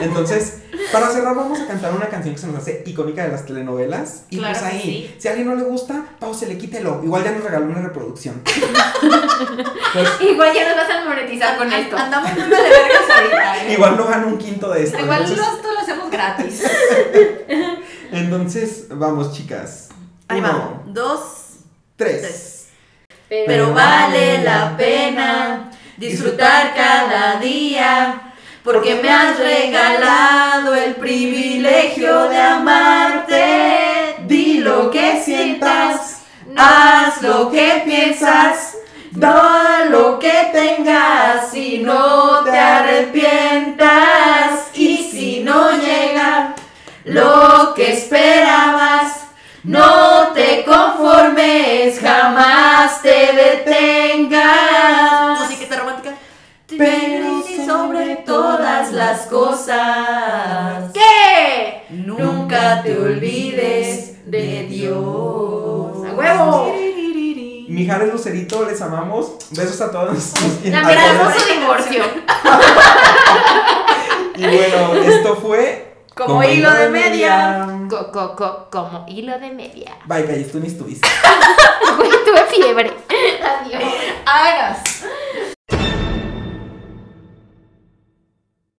[0.00, 0.58] Entonces,
[0.92, 4.24] para cerrar vamos a cantar una canción que se nos hace icónica de las telenovelas.
[4.30, 5.14] Y Claro pues ahí, sí.
[5.18, 7.00] si a alguien no le gusta, pausele, quítelo.
[7.02, 8.42] Igual ya nos regaló una reproducción.
[9.92, 11.96] Pues, Igual ya nos vas a monetizar con esto.
[11.96, 13.72] Andamos de vergas ahorita, ¿eh?
[13.72, 14.98] igual no gano un quinto de esto.
[14.98, 16.62] Igual entonces, esto lo hacemos gratis.
[18.12, 19.88] entonces, vamos, chicas.
[20.28, 20.82] Ahí Uno, va.
[20.92, 21.20] Dos,
[21.96, 22.20] tres.
[22.20, 22.66] tres.
[23.28, 28.32] Pero, Pero vale la pena disfrutar cada día,
[28.62, 34.16] porque me has regalado el privilegio de amarte.
[34.26, 36.22] Di lo que sientas,
[36.56, 38.76] haz lo que piensas.
[39.12, 43.86] Da lo que tengas y no te arrepientas.
[44.74, 46.54] Y si no llega
[47.04, 49.28] lo que esperabas,
[49.64, 55.05] no te conformes, jamás te detengas.
[56.78, 61.82] Pero sobre todas las cosas, ¿Qué?
[61.90, 66.06] nunca te olvides de Dios.
[66.06, 66.72] ¡A huevo!
[67.68, 69.32] Mijares Lucerito, les amamos.
[69.50, 70.10] Besos a todos.
[70.12, 72.04] nuestros Lamentamos su divorcio.
[74.36, 75.94] Y bueno, esto fue.
[76.14, 77.66] Como hilo de media.
[77.88, 79.96] Co- co- co- como hilo de media.
[80.04, 81.08] Bye, calles, tú ni estuviste.
[81.96, 82.92] Güey, tuve fiebre.
[83.42, 83.82] Adiós.
[84.26, 85.04] Hagas.